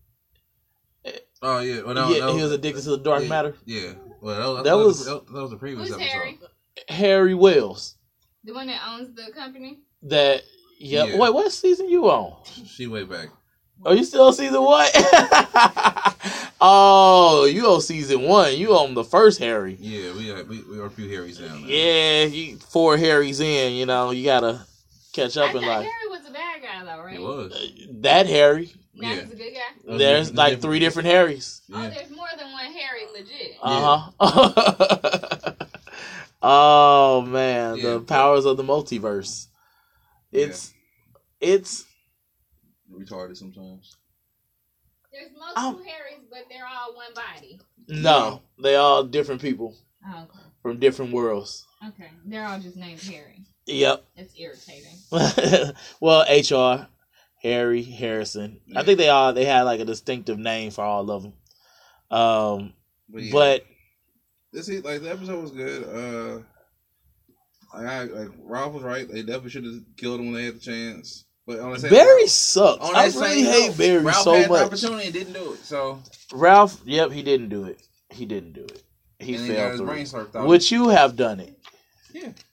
[1.39, 1.83] Oh yeah.
[1.83, 3.55] Well, no, yeah, that he was addicted to the dark yeah, matter.
[3.65, 3.91] Yeah.
[4.21, 6.11] Well, that, That that, was- was, that was the previous Who's episode.
[6.11, 6.39] Harry?
[6.89, 7.93] Harry Wells.
[8.43, 9.81] The one that owns the company.
[10.01, 10.41] That
[10.79, 11.03] yeah.
[11.03, 11.17] Yeah.
[11.19, 12.43] Wait, what season you on?
[12.65, 13.29] She way back.
[13.85, 14.87] Are you still on season one?
[16.59, 18.55] oh, you on season one.
[18.55, 19.77] You on the first Harry.
[19.79, 21.69] Yeah, we are, we, we are a few Harrys down there.
[21.69, 23.73] Yeah, you, four Harrys in.
[23.73, 24.65] You know, you gotta
[25.13, 25.85] catch up thought in life.
[25.85, 26.14] Harry was a bad
[26.79, 27.15] guy though, right?
[27.15, 27.71] It was.
[28.01, 28.73] That Harry.
[28.93, 29.21] Now Yeah.
[29.21, 29.59] he's a good guy.
[29.85, 31.61] Those There's different- like three different Harrys.
[31.73, 31.89] Oh, Yeah.
[31.89, 33.57] there's more than one Harry, legit.
[33.61, 35.53] Uh huh.
[36.41, 37.83] oh man, Yeah.
[37.93, 39.47] the powers of the multiverse.
[40.31, 40.73] It's
[41.39, 41.85] it's
[42.91, 43.97] Retarded sometimes.
[45.11, 45.39] There's Oh.
[45.71, 47.59] multiple Harrys, but they're all one body.
[47.87, 49.75] no, they all different people
[50.07, 50.39] Oh, okay.
[50.61, 51.65] from different worlds.
[51.85, 52.09] Okay.
[52.25, 53.43] They're all just named Harry.
[53.67, 54.05] Yep.
[54.15, 55.75] It's irritating.
[55.99, 56.87] well, HR,
[57.41, 58.59] Harry Harrison.
[58.75, 61.33] I think they all they had like a distinctive name for all of them.
[62.11, 62.73] Um,
[63.09, 63.65] But, yeah, but
[64.53, 65.83] this is like the episode was good.
[65.83, 66.41] Uh,
[67.77, 69.07] like, I, like Ralph was right.
[69.07, 71.25] They definitely should have killed him when they had the chance.
[71.47, 72.83] But on the same Barry sucks.
[72.83, 73.11] on I really
[73.43, 74.59] same hate note, Barry Ralph so had much.
[74.59, 75.59] the opportunity and didn't do it.
[75.59, 76.01] So
[76.33, 77.81] Ralph, yep, he didn't do it.
[78.09, 78.81] He didn't do it.
[79.19, 80.19] He and he got failed his through.
[80.21, 80.47] brain out.
[80.47, 81.57] Would you have done it?
[82.13, 82.44] yeah, I'm like that.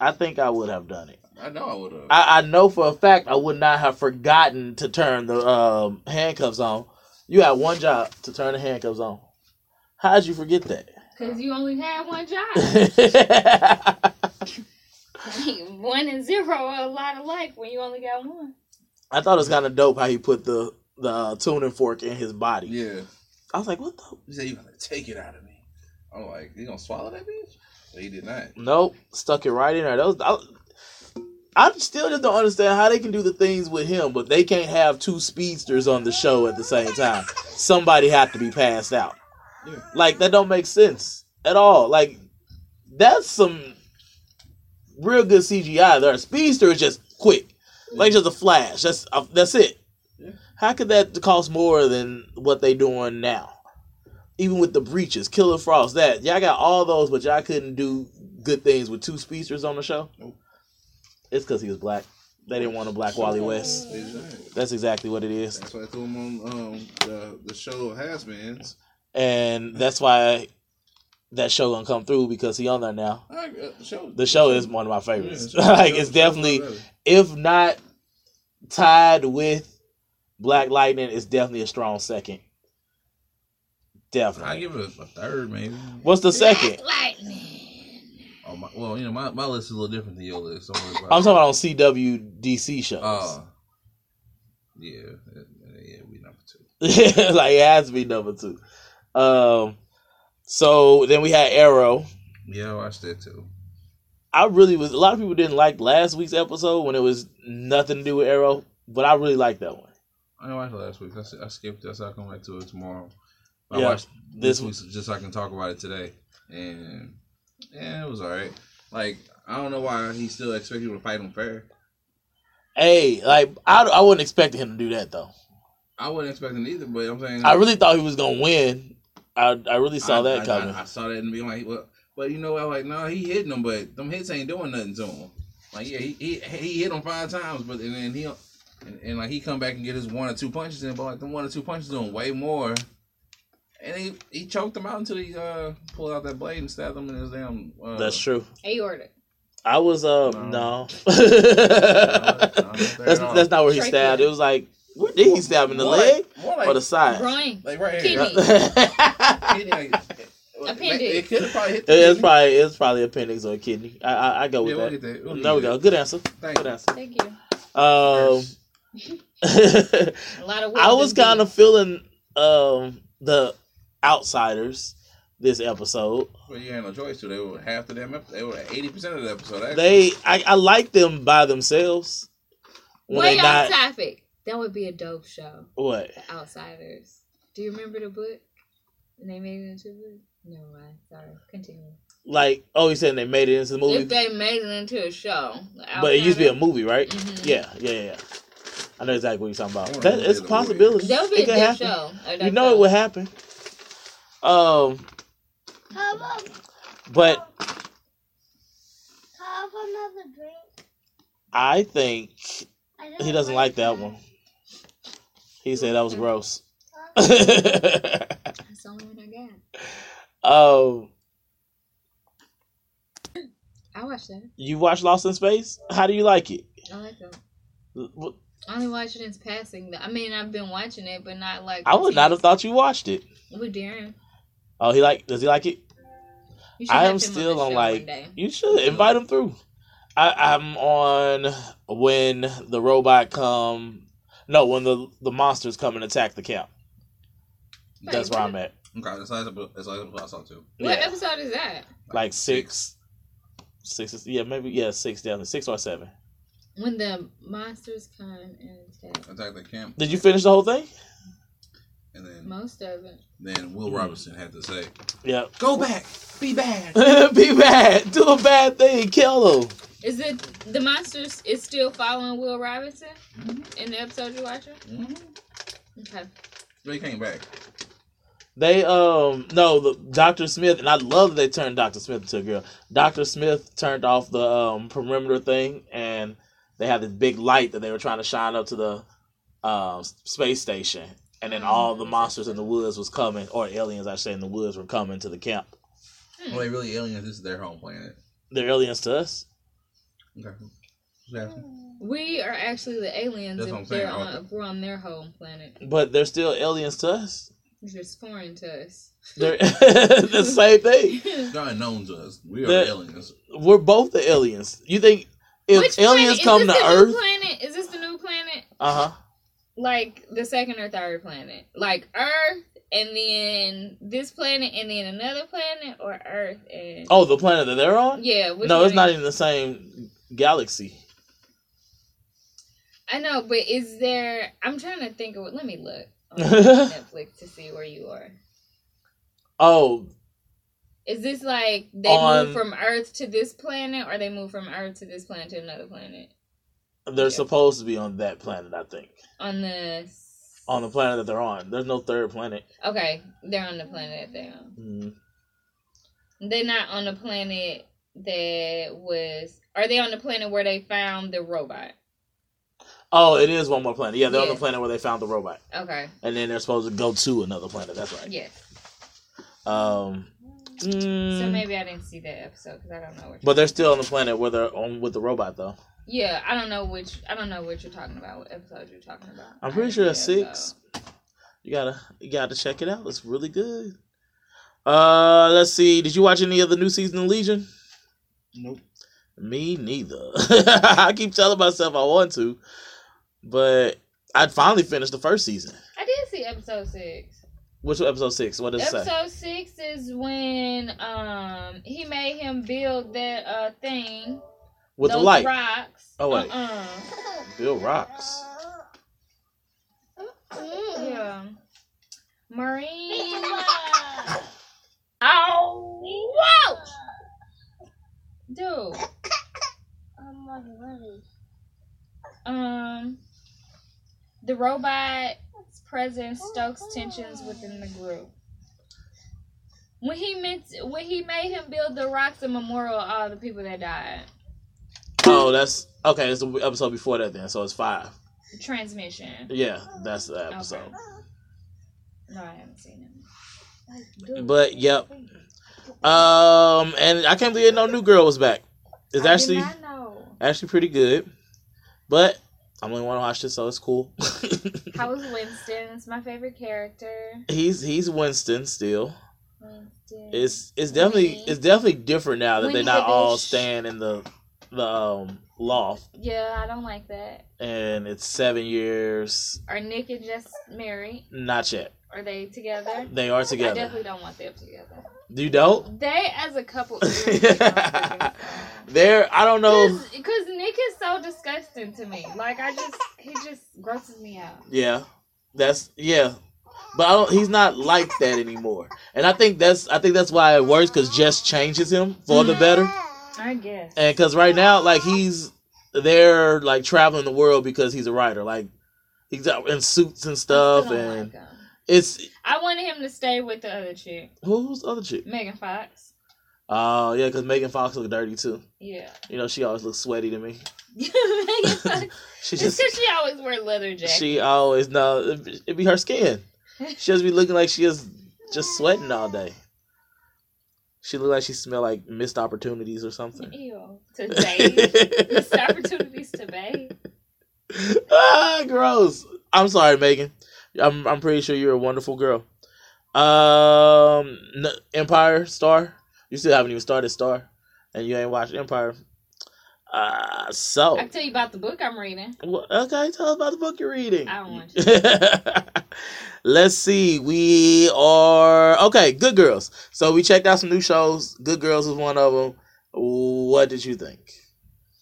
[0.00, 1.20] I think I would have done it.
[1.40, 2.06] I know I would have.
[2.10, 6.02] I, I know for a fact I would not have forgotten to turn the um,
[6.06, 6.86] handcuffs on.
[7.26, 9.20] You had one job to turn the handcuffs on.
[9.96, 10.90] How'd you forget that?
[11.18, 14.12] Because you only had one job.
[15.68, 18.54] One and zero are a lot of life when you only got one.
[19.10, 22.02] I thought it was kind of dope how he put the the uh, tuning fork
[22.02, 22.68] in his body.
[22.68, 23.00] Yeah.
[23.52, 24.02] I was like, what the?
[24.26, 25.62] He said, "You gonna take it out of me."
[26.14, 27.56] I'm like, "You gonna swallow that bitch?"
[27.98, 28.56] He did not.
[28.56, 30.00] Nope, stuck it right in there.
[30.00, 30.38] I,
[31.56, 34.42] I still just don't understand how they can do the things with him, but they
[34.42, 37.24] can't have two speedsters on the show at the same time.
[37.46, 39.16] Somebody had to be passed out.
[39.66, 39.76] Yeah.
[39.94, 41.88] Like that don't make sense at all.
[41.88, 42.18] Like
[42.90, 43.74] that's some
[45.00, 46.00] real good CGI.
[46.00, 47.46] There, speedster is just quick,
[47.92, 48.82] like just a flash.
[48.82, 49.78] That's uh, that's it.
[50.18, 50.32] Yeah.
[50.56, 53.53] How could that cost more than what they doing now?
[54.38, 58.06] Even with the breaches, Killer Frost, that y'all got all those, but y'all couldn't do
[58.42, 60.10] good things with two speedsters on the show.
[60.18, 60.36] Nope.
[61.30, 62.04] It's because he was black.
[62.48, 63.88] They didn't want a black Wally West.
[63.92, 64.46] Exactly.
[64.54, 67.90] That's exactly what it is, That's why I threw him on um, the the show
[67.90, 68.76] of has-beens.
[69.14, 70.48] and that's why
[71.32, 73.24] that show gonna come through because he on there now.
[73.30, 74.10] I, uh, the show.
[74.10, 75.52] The show is one of my favorites.
[75.52, 76.60] the show- like the it's definitely,
[77.04, 77.78] if not
[78.68, 79.70] tied with
[80.38, 82.40] Black Lightning, it's definitely a strong second.
[84.22, 85.74] I give it a, a third, maybe.
[86.02, 86.78] What's the second?
[86.78, 88.00] Black Lightning.
[88.46, 90.66] Oh, my, well, you know, my, my list is a little different than your list.
[90.66, 93.00] So I'm, I'm talking about on CWDC shows.
[93.02, 93.46] Oh,
[94.78, 95.00] yeah,
[95.34, 95.42] yeah,
[95.80, 97.32] yeah, we number two.
[97.32, 98.58] like it has to be number two.
[99.14, 99.78] Um,
[100.42, 102.04] so then we had Arrow.
[102.46, 103.46] Yeah, I watched that too.
[104.32, 104.92] I really was.
[104.92, 108.16] A lot of people didn't like last week's episode when it was nothing to do
[108.16, 109.92] with Arrow, but I really liked that one.
[110.40, 111.12] I didn't watch last week.
[111.16, 113.08] I skipped that, so I'll come back to it tomorrow.
[113.74, 116.12] I Yeah, watched this week just so I can talk about it today,
[116.48, 117.12] and
[117.72, 118.52] yeah, it was alright.
[118.92, 119.18] Like
[119.48, 121.64] I don't know why he still expect people to fight him fair.
[122.76, 125.30] Hey, like I, I wasn't expect him to do that though.
[125.98, 128.94] I wasn't expecting either, but I'm saying I really thought he was gonna win.
[129.36, 130.74] I I really saw I- that I, coming.
[130.74, 133.24] I, I saw that and being like, well, but you know, I'm like, no, he
[133.26, 135.30] hitting him, but them hits ain't doing nothing to him.
[135.72, 138.24] Like, yeah, he he, he hit him five times, but and then he
[138.86, 141.02] and, and like he come back and get his one or two punches in, but
[141.04, 142.74] like them one or two punches doing way more.
[143.84, 146.96] And he he choked him out until he uh pulled out that blade and stabbed
[146.96, 147.72] him in his damn.
[147.82, 148.44] Uh, That's true.
[148.66, 149.08] Aorta.
[149.64, 150.40] I was uh No.
[150.48, 150.80] no.
[150.80, 153.90] not there that's at that's not where he Trachea.
[153.90, 154.20] stabbed.
[154.22, 154.66] It was like
[154.96, 157.18] where did he stab in the More leg like, more like, or the side?
[157.18, 157.60] Groin.
[157.64, 158.24] like right here.
[158.26, 158.42] Kidney.
[159.52, 159.90] Kidney,
[160.66, 161.02] Appendix.
[161.02, 163.98] It could have probably hit It's probably it's probably appendix or a kidney.
[164.02, 164.90] I I, I go with Yeah, we'll that.
[164.92, 165.20] get there.
[165.24, 165.78] We'll there we go.
[165.78, 166.18] Good answer.
[166.18, 166.72] Thank Good you.
[166.72, 166.92] answer.
[166.94, 167.28] Thank you.
[167.78, 168.42] Um,
[169.42, 170.74] A lot of.
[170.76, 172.00] I was kind of feeling
[172.36, 173.54] um the
[174.04, 174.94] outsiders
[175.40, 176.28] this episode.
[176.48, 177.28] Well, you had no choice to.
[177.28, 178.14] They were half of them.
[178.30, 179.62] They were eighty percent of the episode.
[179.62, 179.74] Actually.
[179.76, 182.28] They I, I like them by themselves.
[183.06, 184.22] When Way they off not topic.
[184.46, 185.64] That would be a dope show.
[185.74, 186.10] what?
[186.14, 187.20] The Outsiders.
[187.54, 188.40] Do you remember the book?
[189.20, 190.20] And they made it into a book.
[190.44, 190.96] Never mind.
[191.08, 191.28] Sorry.
[191.50, 191.92] Continue.
[192.26, 195.06] Like oh, you said they made it into the movie, If they made it into
[195.06, 195.54] a show,
[196.00, 197.08] but it used to be a movie, right?
[197.08, 197.46] Mhm.
[197.46, 198.16] Yeah, yeah, yeah.
[198.98, 199.88] I know exactly what you're talking about.
[199.90, 201.06] wanna That, it's a possibility.
[201.08, 201.76] That would be it a could good happen.
[201.86, 202.10] show.
[202.26, 202.74] a You know show.
[202.74, 203.28] it would happen.
[204.44, 204.98] Um,
[205.94, 206.50] How about,
[207.14, 207.48] but
[209.38, 210.86] how another drink?
[211.50, 212.30] I think
[213.00, 214.16] I he doesn't like that one.
[215.62, 216.60] He said that was gross.
[217.16, 218.36] That's the
[218.86, 219.48] only one I
[220.42, 220.52] got.
[220.52, 221.08] Um,
[223.94, 224.42] I watched that.
[224.56, 225.80] you watched Lost in Space?
[225.90, 226.66] How do you like it?
[226.92, 227.38] I like that.
[228.14, 228.34] What-
[228.68, 229.94] I only watched it in passing.
[229.98, 231.82] I mean, I've been watching it, but not like.
[231.86, 233.24] I would not have thought you watched it.
[233.50, 234.14] With Darren.
[234.80, 235.26] Oh, he like?
[235.26, 235.78] Does he like it?
[236.90, 238.28] I am still the on like.
[238.36, 239.54] You should invite him through.
[240.16, 241.52] I, I'm on
[241.88, 244.06] when the robot come.
[244.46, 246.68] No, when the the monsters come and attack the camp.
[248.02, 248.40] That's where?
[248.40, 248.74] I'm at.
[248.96, 249.44] Okay, that's like
[249.74, 250.64] that's like what I saw too.
[250.78, 251.82] What Yeah, episode is that?
[252.12, 252.96] like six,
[253.82, 254.12] six.
[254.14, 256.10] is- Yeah, maybe yeah, six down, six or seven.
[256.76, 258.58] When the monsters come and
[259.12, 259.28] attack.
[259.30, 260.86] Attack the camp, Did you finish the whole thing?
[262.44, 263.20] And then Most of it.
[263.40, 264.84] then Will Robinson had to say,
[265.24, 265.46] Yeah.
[265.58, 266.04] "Go back,
[266.40, 266.94] be bad."
[267.34, 268.10] Be bad.
[268.10, 269.08] Do a bad thing.
[269.10, 269.68] Kill him.
[270.02, 270.38] Is it
[270.72, 273.08] the monsters is still following Will Robinson
[273.40, 273.76] Mhm.
[273.78, 274.74] in the episode you're watching?
[274.88, 275.18] Mhm.
[276.00, 276.24] Okay.
[276.84, 277.40] They came back.
[278.56, 282.36] They um no the Doctor Smith and I love that they turned Doctor Smith into
[282.38, 282.64] a girl.
[282.92, 286.36] Doctor Smith turned off the um perimeter thing and
[286.78, 289.02] they had this big light that they were trying to shine up to the
[289.66, 291.08] um space station
[291.42, 294.40] and then all the monsters in the woods was coming or aliens I say in
[294.40, 295.66] the woods were coming to the camp.
[296.50, 297.24] Well, they really aliens.
[297.24, 298.16] This is their home planet.
[298.50, 299.46] They're aliens to us.
[300.38, 300.54] Okay.
[301.30, 301.54] What's?
[302.00, 304.44] We are actually the aliens That's what I'm if they're saying, on okay.
[304.44, 305.78] if we're on their home planet.
[305.88, 307.50] But they're still aliens to us.
[307.82, 309.12] It's just foreign to us.
[309.36, 311.20] They're the same thing.
[311.52, 312.40] They're unknown to us.
[312.46, 313.32] We are The- aliens.
[313.54, 314.82] We're both the aliens.
[314.84, 315.26] You think
[315.66, 316.44] if Which aliens planet?
[316.44, 317.62] come is to the Earth, New planet?
[317.62, 318.64] Is this the new planet?
[318.80, 319.16] uh huh.
[319.76, 325.46] Like the second or third planet, like Earth, and then this planet, and then another
[325.46, 328.22] planet, or Earth and Oh, the planet that they're on?
[328.22, 328.52] yeah.
[328.52, 330.96] Which no, it's not even the same galaxy.
[333.12, 334.52] I know, but is there?
[334.62, 335.52] I'm trying to think of.
[335.52, 338.30] Let me look on Netflix to see where you are.
[339.60, 340.06] Oh,
[341.06, 344.68] Is this like they On- move from Earth to this planet, or they move from
[344.68, 346.30] Earth to this planet to another planet?
[347.06, 347.28] They're Yeah.
[347.30, 349.10] supposed to be on that planet, I think.
[349.40, 350.08] On the
[350.66, 351.70] On the planet that they're on.
[351.70, 352.64] There's no third planet.
[352.84, 354.74] okay, they're on the planet that they're on.
[356.40, 356.50] Mm.
[356.50, 357.86] They're not on the planet
[358.16, 359.60] that was.
[359.76, 361.92] Are they on the planet where they found the robot?
[363.12, 364.16] Oh, it is one more planet.
[364.18, 365.60] Yeah, they're on the planet where they found the robot.
[365.74, 366.08] Okay.
[366.22, 367.94] And then they're supposed to go to another planet.
[367.94, 368.28] That's right.
[368.30, 368.50] Yes.
[369.66, 370.26] Um,
[370.78, 373.30] So mm, maybe I didn't see that episode because I don't know.
[373.32, 375.76] Which but they're still on the planet where they're on with the robot, though.
[376.06, 377.20] Yeah, I don't know which.
[377.28, 378.40] I don't know what you're talking about.
[378.40, 379.46] What episode you're talking about?
[379.62, 380.56] I'm pretty sure see it's the episode.
[380.92, 381.12] six.
[381.62, 383.06] You gotta, you gotta check it out.
[383.06, 383.96] It's really good.
[384.84, 386.02] Uh, let's see.
[386.02, 387.66] Did you watch any of the new season of Legion?
[388.54, 388.80] Nope.
[389.38, 390.30] Me neither.
[390.36, 392.58] I keep telling myself I want to,
[393.42, 393.96] but
[394.34, 395.74] I finally finished the first season.
[395.98, 397.44] I did see episode six.
[397.80, 398.60] Which episode six?
[398.60, 399.00] What does it say?
[399.00, 404.40] Episode six is when um he made him build that uh thing
[404.96, 405.44] With the those light.
[405.44, 406.14] rocks.
[406.18, 406.50] Oh, wait.
[406.50, 406.86] Uh-uh.
[407.58, 408.44] Bill rocks.
[410.56, 411.44] Yeah.
[412.50, 413.44] Marine.
[415.26, 416.76] Oh, whoa!
[418.52, 418.96] Dude.
[420.18, 420.48] I'm.
[422.44, 423.18] Um,
[424.42, 428.28] the robot's presence stokes tensions within the group.
[430.00, 433.36] When he meant, when he made him build the rocks a memorial of all the
[433.36, 434.24] people that died.
[435.26, 436.30] Oh, that's okay.
[436.30, 437.48] It's the episode before that, then.
[437.48, 438.08] So it's five.
[438.60, 439.30] Transmission.
[439.50, 440.92] Yeah, that's the episode.
[442.30, 443.08] No, I haven't seen
[444.28, 444.46] it.
[444.46, 445.10] But yep.
[446.02, 448.62] Um, and I can't believe no new girl was back.
[449.12, 450.28] It's I actually did not know.
[450.40, 451.30] actually pretty good.
[452.08, 452.38] But
[452.82, 454.12] I'm only want to watch this, so it's cool.
[454.96, 455.88] How was Winston?
[455.94, 457.32] It's my favorite character.
[457.48, 459.14] he's he's Winston still.
[459.60, 460.30] Winston.
[460.32, 461.44] It's it's definitely Winnie.
[461.46, 464.22] it's definitely different now that they're not all staying in the
[464.74, 467.46] the um, loft, yeah, I don't like that.
[467.60, 469.60] and it's seven years.
[469.68, 471.24] Are Nick and Jess married?
[471.30, 471.92] Not yet.
[472.12, 473.06] Are they together?
[473.10, 473.72] They are together.
[473.80, 475.04] I definitely don't want them together.
[475.34, 475.98] You don't?
[475.98, 477.00] They as a couple.
[477.02, 478.30] irritate my freaking soul.
[478.86, 479.88] There, I don't know.
[480.14, 482.24] Because Nick is so disgusting to me.
[482.36, 484.58] Like I just, he just grosses me out.
[484.70, 485.02] Yeah,
[485.54, 486.34] that's yeah,
[486.96, 487.30] but I don't.
[487.32, 490.90] He's not like that anymore, and I think that's I think that's why it works
[490.90, 492.88] because Jess changes him for the better,
[493.38, 493.92] I guess.
[493.96, 495.52] and because right now like he's
[495.92, 498.66] there like traveling the world because he's a writer, like
[499.30, 501.42] he's out in suits and stuff, and like
[501.86, 505.26] it's I wanted him to stay with the other chick, who's the other chick?
[505.26, 506.12] Megan Fox.
[506.68, 508.62] Oh yeah, because Megan Fox look dirty too.
[508.80, 509.10] Yeah.
[509.28, 510.56] You know she always looks sweaty to me.
[510.96, 512.06] Megan Fox.
[512.42, 514.10] She just she always wear leather jacket.
[514.10, 516.42] she always no it, it be her skin.
[516.88, 518.06] She just be looking like she is
[518.52, 519.52] just sweating all day.
[521.04, 523.52] She looked like she smelled like missed opportunities or something.
[523.52, 523.98] Ew.
[524.14, 525.30] To bathe.
[525.30, 526.88] Missed opportunities today.
[528.10, 529.26] ah, gross.
[529.52, 530.32] I'm sorry, Megan.
[530.80, 532.44] I'm I'm pretty sure you're a wonderful girl.
[533.14, 534.38] Um,
[534.94, 535.94] Empire Star.
[536.30, 537.50] You still haven't even started Star,
[537.92, 538.94] and you ain't watched Empire.
[539.94, 542.34] Uh, so I can tell you about the book I'm reading.
[542.42, 544.26] Well, okay, tell us about the book you're reading.
[544.26, 545.64] I don't want to.
[546.44, 547.20] Let's see.
[547.20, 549.12] We are okay.
[549.12, 549.70] Good Girls.
[549.92, 551.36] So we checked out some new shows.
[551.36, 552.56] Good Girls is one of them.
[552.90, 554.18] What did you think?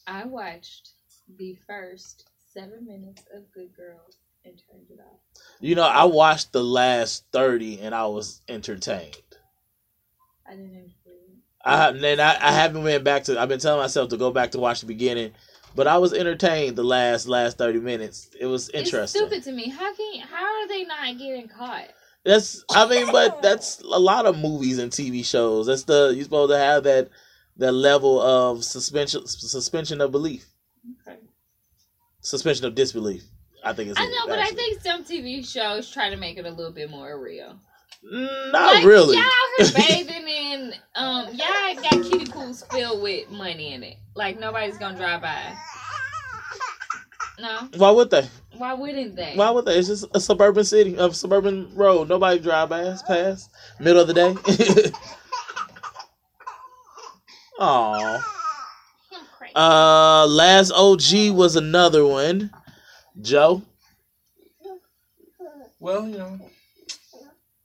[0.06, 0.90] I watched
[1.38, 5.20] the first seven minutes of Good Girls and turned it off.
[5.58, 9.16] You know, I watched the last thirty and I was entertained.
[10.46, 10.92] I didn't.
[11.64, 13.40] I and then I, I haven't went back to.
[13.40, 15.32] I've been telling myself to go back to watch the beginning,
[15.74, 18.30] but I was entertained the last last thirty minutes.
[18.38, 19.22] It was interesting.
[19.22, 19.68] It's stupid to me.
[19.68, 21.88] How can how are they not getting caught?
[22.24, 25.66] That's I mean, but that's a lot of movies and TV shows.
[25.66, 27.08] That's the you're supposed to have that
[27.56, 30.46] that level of suspension suspension of belief,
[31.06, 31.18] Okay.
[32.20, 33.24] suspension of disbelief.
[33.64, 34.00] I think it's.
[34.00, 36.90] I know, but I think some TV shows try to make it a little bit
[36.90, 37.58] more real.
[38.02, 39.16] Not like, really.
[39.16, 43.96] Y'all out here bathing in um y'all got kiddie pools filled with money in it.
[44.14, 45.54] Like nobody's gonna drive by.
[47.38, 47.68] No?
[47.76, 48.28] Why would they?
[48.56, 49.32] Why wouldn't they?
[49.34, 49.78] Why would they?
[49.78, 52.08] It's just a suburban city, a suburban road.
[52.08, 53.50] Nobody drive past, past
[53.80, 54.34] middle of the day.
[57.58, 58.22] Aww.
[58.22, 58.24] I'm.
[59.54, 62.50] Uh, last OG was another one.
[63.20, 63.62] Joe,
[65.78, 66.40] Well, you know,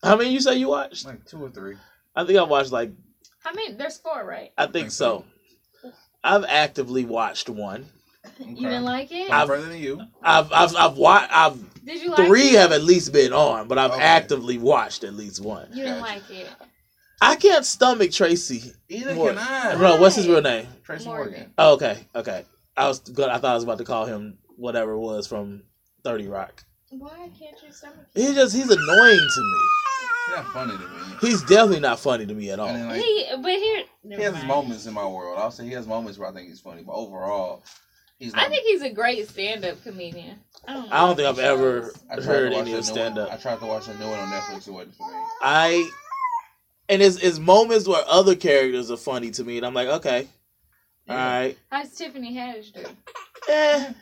[0.04, 1.06] How many you say you watched?
[1.06, 1.76] like two or three.
[2.16, 2.92] I think I watched like
[3.44, 3.74] How many?
[3.74, 4.52] There's four, right?
[4.58, 5.26] I think so.
[6.24, 7.86] I've actively watched one.
[8.40, 9.30] You didn't like it?
[9.32, 10.02] I'm I've- further than you.
[10.22, 11.32] I've I've I've watched.
[11.34, 12.60] I've Did you like three it?
[12.60, 14.02] have at least been on, but I've Okay.
[14.02, 15.68] actively watched at least one.
[15.72, 16.14] You didn't Gotcha.
[16.14, 16.50] like it.
[17.22, 18.74] I can't stomach Tracy.
[18.90, 19.76] Either More- can I.
[19.80, 20.68] No, what's his real name?
[20.84, 21.32] Tracy Morgan.
[21.34, 21.54] Morgan.
[21.58, 22.46] Oh, okay, okay.
[22.76, 23.30] I was good.
[23.30, 25.64] I thought I was about to call him whatever it was from
[26.04, 26.64] Thirty Rock.
[26.90, 28.80] Why can't you stomach He just he's annoying
[29.36, 29.60] to me.
[30.26, 31.18] He's not funny to me.
[31.22, 32.68] He's definitely not funny to me at all.
[32.74, 34.48] Like, He, but here, he has mind.
[34.48, 35.38] moments in my world.
[35.40, 37.64] I'll say he has moments where I think he's funny, but overall,
[38.20, 38.46] he's not.
[38.46, 40.40] I think he's a great stand-up comedian.
[40.68, 40.92] I don't.
[40.92, 43.34] I don't think I've ever I tried heard to watch any of new stand-up.
[43.34, 44.68] I tried to watch a new one on Netflix.
[44.68, 45.18] It wasn't for me.
[45.42, 45.90] I
[46.90, 50.28] and it's it's moments where other characters are funny to me, and I'm like, okay,
[51.10, 52.86] all right, How's Tiffany Haddish do?
[53.50, 53.94] eh.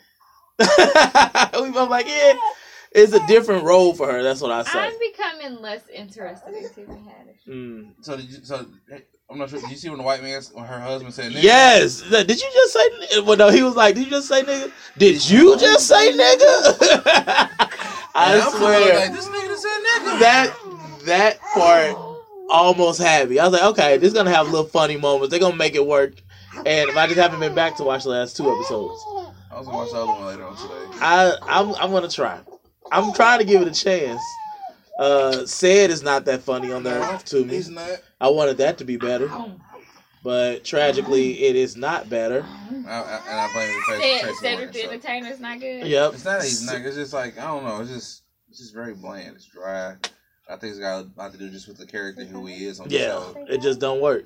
[0.60, 2.34] I'm like, yeah,
[2.96, 4.24] it's a different role for her.
[4.24, 4.80] That's what I say.
[4.80, 7.48] I'm becoming less interested in Tiffany Haddish.
[7.48, 7.92] Mm.
[8.02, 8.44] So did you?
[8.44, 8.66] So
[9.30, 9.60] I'm not sure.
[9.62, 11.44] Did you see when the white man, when her husband said, nigga?
[11.44, 12.02] Yes.
[12.02, 13.22] Did you just say?
[13.22, 13.50] Well, no.
[13.50, 14.72] He was like, "Did you just say nigga?
[14.98, 17.50] Did you just say nigga?"
[18.18, 20.20] I And I'm swear like this nigga said nigga.
[20.20, 20.56] that
[21.06, 21.98] that part
[22.50, 23.40] almost had me.
[23.40, 25.32] I was like, okay, this is gonna have little funny moments.
[25.32, 26.14] They're gonna make it work.
[26.66, 29.04] And if I just haven't been back to watch the last two episodes,
[29.52, 31.00] I was gonna watch the other one later on today.
[31.02, 32.40] I I'm I'm gonna try.
[32.92, 34.22] I'm trying to give it a chance.
[34.98, 37.56] Uh, said is not that funny on there to me.
[37.56, 37.90] He's not.
[38.22, 39.30] I wanted that to be better,
[40.24, 42.46] but tragically, it is not better.
[42.88, 44.94] I, I, and I blame the fact that Ced- Tracy Cedric the sucked.
[44.94, 45.88] Entertainer's not good.
[45.88, 46.14] Yep.
[46.14, 46.76] It's not that he's not.
[46.78, 47.82] It's just like I don't know.
[47.82, 49.36] It's just it's just very bland.
[49.36, 49.96] It's dry.
[50.48, 52.80] I think it's got a lot to do just with the character who he is
[52.80, 53.46] on the Yeah, show.
[53.50, 54.26] it just don't work.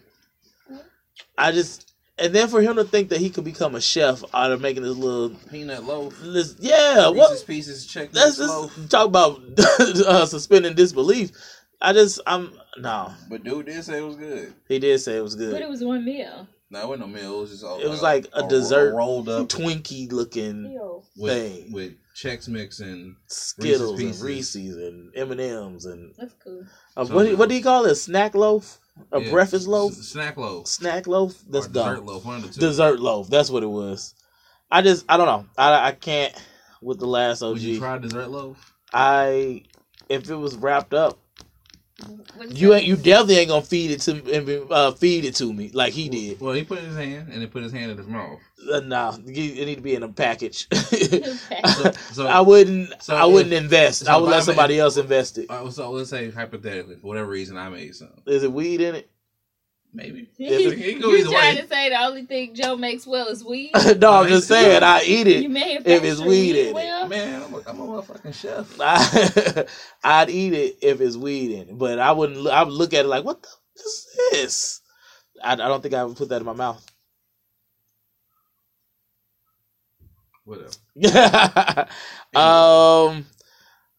[1.38, 1.89] I just
[2.22, 4.84] and then for him to think that he could become a chef out of making
[4.84, 6.18] this little Peanut loaf.
[6.22, 7.86] this yeah Reese's what pieces.
[7.86, 8.90] Check that's this just loaf.
[8.90, 9.42] talk about
[9.80, 11.32] uh, suspending disbelief.
[11.82, 13.12] I just I'm no.
[13.30, 14.54] But dude did say it was good.
[14.68, 15.52] He did say it was good.
[15.52, 16.48] But it was one meal.
[16.72, 17.38] No, it wasn't a meal.
[17.38, 20.78] It was just a, It was like a dessert rolled up Twinkie looking
[21.18, 21.72] with, thing.
[21.72, 26.64] with Chex Mix and Skittles and Reese's and M and M's and That's cool.
[26.96, 27.94] uh, what do, what do you call it?
[27.94, 28.80] A snack loaf?
[29.12, 29.92] A yeah, breakfast loaf?
[29.94, 31.36] s- snack loaf, Snack loaf?
[31.48, 31.90] That's or dumb.
[31.96, 32.26] dessert loaf.
[32.26, 32.62] One of the two.
[32.62, 33.28] Dessert loaf.
[33.30, 34.14] That's what it was.
[34.72, 35.46] I just I don't know.
[35.58, 36.34] I I can't
[36.82, 37.54] with the last OG.
[37.54, 38.74] Would you try dessert loaf?
[38.94, 39.64] I
[40.10, 41.20] if it was wrapped up,
[42.50, 45.94] you ain't you definitely ain't gonna feed it to uh, feed it to me like
[45.94, 46.40] he did.
[46.40, 48.40] Well, he put his hand and then put his hand in his mouth.
[48.72, 49.26] Uh, nah, it
[49.66, 50.68] need to be in a package.
[51.76, 53.02] So, so I wouldn't.
[53.02, 54.06] so I wouldn't if- invest.
[54.06, 55.48] so I would let I somebody else invest it.
[55.72, 58.10] So let's say hypothetically, for whatever reason, I made some.
[58.26, 59.10] Is it weed in it?
[59.94, 60.30] Maybe.
[60.38, 61.62] If you it can go you trying way.
[61.62, 63.72] to say the only thing Joe makes well is weed?
[64.00, 64.84] no, I'm just saying.
[64.84, 65.46] I eat it.
[65.86, 66.74] if it's weed in it.
[66.76, 67.08] well?
[67.08, 68.78] Man, I'm a, I'm a motherfucking chef.
[68.82, 69.66] I,
[70.04, 72.40] I'd eat it if it's weed in it, but I wouldn't.
[72.40, 73.50] look- I would look at it like, what the
[73.84, 74.82] is this?
[75.44, 76.86] I, I don't think I would put that in my mouth.
[80.46, 80.70] Whatever.
[82.36, 83.26] um,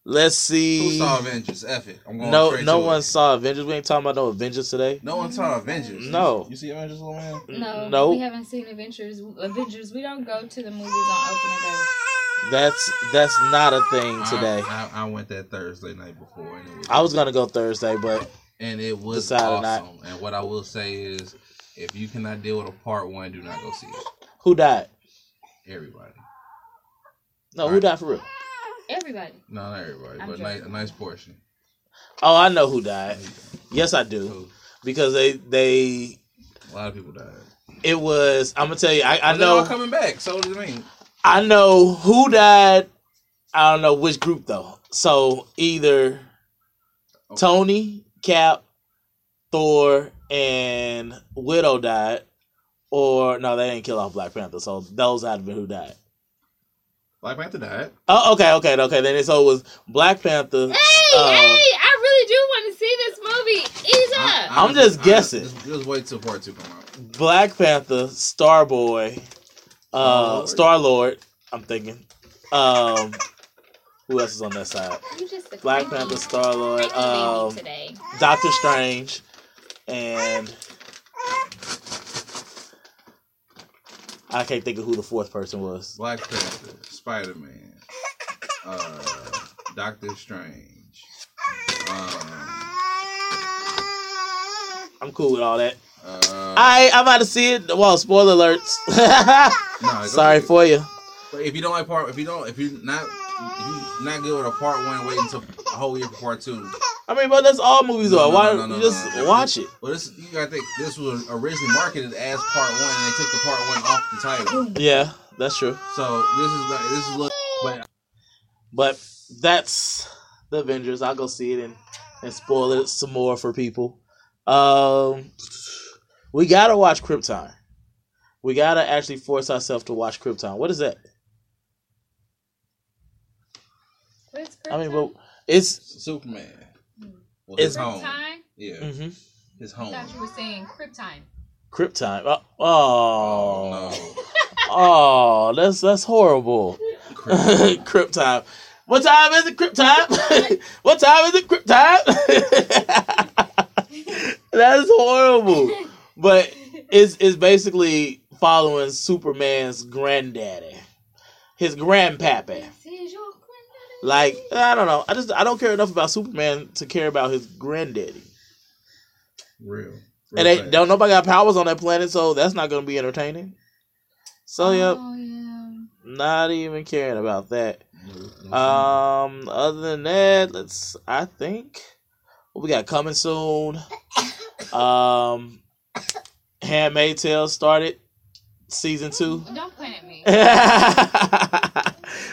[0.05, 0.97] let's Who see.
[0.99, 1.63] saw Avengers?
[1.63, 1.99] F it.
[2.07, 3.03] I'm going No, straight no one It.
[3.03, 3.65] saw Avengers.
[3.65, 4.99] We ain't talking about no Avengers today.
[5.03, 6.07] No one saw Avengers.
[6.07, 6.47] No.
[6.49, 7.41] You see Avengers, little man?
[7.47, 8.09] No, no.
[8.11, 9.19] we haven't seen Avengers.
[9.39, 11.85] Avengers, we don't go to the movies on opening day.
[12.49, 14.63] That's that's not a thing today.
[14.67, 17.45] I, I, I went that Thursday night before, and it was, I was gonna go
[17.45, 18.27] Thursday, but
[18.59, 19.81] and it was decided not.
[19.83, 19.99] awesome.
[20.07, 21.35] And what I will say is,
[21.77, 23.93] if you cannot deal with a part one, do not go see it.
[24.39, 24.87] who died?
[25.67, 26.13] Everybody.
[27.55, 27.81] No, who Right.
[27.83, 28.23] died for real?
[28.91, 29.33] Everybody.
[29.49, 31.35] No, not everybody, I'm but nice, a nice portion.
[32.21, 33.17] Oh, I know who died.
[33.71, 34.47] Yes, I do Who?
[34.83, 36.17] because they they
[36.71, 37.27] A lot of people died.
[37.83, 38.53] it was.
[38.57, 39.03] I'm gonna tell you.
[39.03, 39.67] I, I But they're all know.
[39.67, 40.19] coming back.
[40.19, 40.83] So what does it mean?
[41.23, 42.89] I know who died.
[43.53, 44.77] I don't know which group though.
[44.91, 46.19] So either
[47.31, 47.39] Okay.
[47.39, 48.63] Tony, Cap,
[49.53, 52.23] Thor, and Widow died,
[52.89, 54.59] or no, they didn't kill off Black Panther.
[54.59, 55.93] So those had to be who died.
[57.21, 57.91] Black Panther died.
[58.07, 59.01] Oh, okay, okay, okay.
[59.01, 60.67] Then so it was Black Panther.
[60.69, 61.63] Hey, uh, hey!
[61.83, 63.87] I really do want to see this movie.
[63.87, 64.57] Ease I- up.
[64.57, 65.43] I- I'm just I- guessing.
[65.43, 67.11] Just, just wait till part two come out.
[67.17, 69.21] Black Panther, Starboy,
[69.93, 70.49] uh, Star-Lord.
[70.49, 71.17] Star Lord.
[71.53, 72.05] I'm thinking.
[72.51, 73.13] Um,
[74.07, 74.97] who else is on that side?
[75.19, 77.55] You just a Black creepy- Panther, Star Lord, creepy um.
[78.19, 79.21] Doctor Strange,
[79.87, 80.47] and
[84.33, 85.95] I can't think of who the fourth person was.
[85.97, 87.73] Black Panther, Spider Man,
[88.65, 89.31] uh,
[89.75, 91.03] Doctor Strange.
[91.89, 92.31] Um,
[95.01, 95.75] I'm cool with all that.
[96.05, 97.67] uh, I I'm about to see it.
[97.75, 98.77] Well, spoiler alerts.
[99.81, 100.47] no, Sorry ahead.
[100.47, 100.81] for you.
[101.31, 104.21] But if you don't like part, if you don't, if you're not if you're not
[104.21, 106.69] good with a part one, wait until a whole year for part two.
[107.07, 108.31] I mean, but that's all movies No, are.
[108.31, 109.25] no, Why no, no, you just no.
[109.27, 109.67] watch it?
[109.81, 113.31] Well, this you gotta think this was originally marketed as part one, and they took
[113.31, 114.81] the part one off the title.
[114.81, 115.77] Yeah, that's true.
[115.95, 117.31] So this is like this is look,
[117.63, 117.87] but
[118.73, 119.07] But
[119.41, 120.07] that's
[120.49, 121.01] the Avengers.
[121.01, 121.75] I'll go see it and,
[122.23, 123.99] and spoil it some more for people.
[124.47, 125.31] Um,
[126.33, 127.53] we gotta watch Krypton.
[128.43, 130.57] We gotta actually force ourselves to watch Krypton.
[130.57, 130.97] What is that?
[134.31, 134.93] What's I mean, Krypton?
[134.93, 135.13] well,
[135.47, 135.67] it's
[136.03, 136.60] Superman.
[137.51, 138.01] Well, It's- his home.
[138.01, 138.37] Krypton?
[138.55, 139.09] Yeah, hmm
[139.59, 139.91] his I home.
[139.93, 141.19] thought you were saying Krypton.
[141.69, 142.21] Krypton.
[142.25, 143.91] Oh, Oh
[144.69, 146.79] oh, oh, that's that's horrible.
[147.27, 147.35] no,
[147.83, 148.43] Krypton.
[148.85, 149.57] What time is it?
[149.57, 150.07] Crypt time.
[150.81, 151.47] what time is it?
[151.47, 151.99] Crypt time.
[154.51, 155.69] That's horrible.
[156.17, 156.53] But
[156.91, 160.75] it's it's basically following Superman's granddaddy,
[161.57, 162.47] his grandpappy.
[162.83, 163.90] This is your granddaddy.
[164.03, 165.03] Like I don't know.
[165.07, 168.23] I just I don't care enough about Superman to care about his granddaddy.
[169.63, 169.93] real.
[170.35, 173.53] And they don't nobody got powers on that planet, so that's not gonna be entertaining.
[174.45, 175.71] So yep, Oh, yeah.
[176.03, 177.83] not even caring about that.
[178.51, 180.95] Um, other than that, let's.
[181.07, 181.81] I think
[182.53, 183.77] what we got coming soon.
[184.71, 185.59] Um,
[186.61, 187.99] Handmaid Tale started
[188.69, 189.43] season two.
[189.53, 190.23] Don't point at me.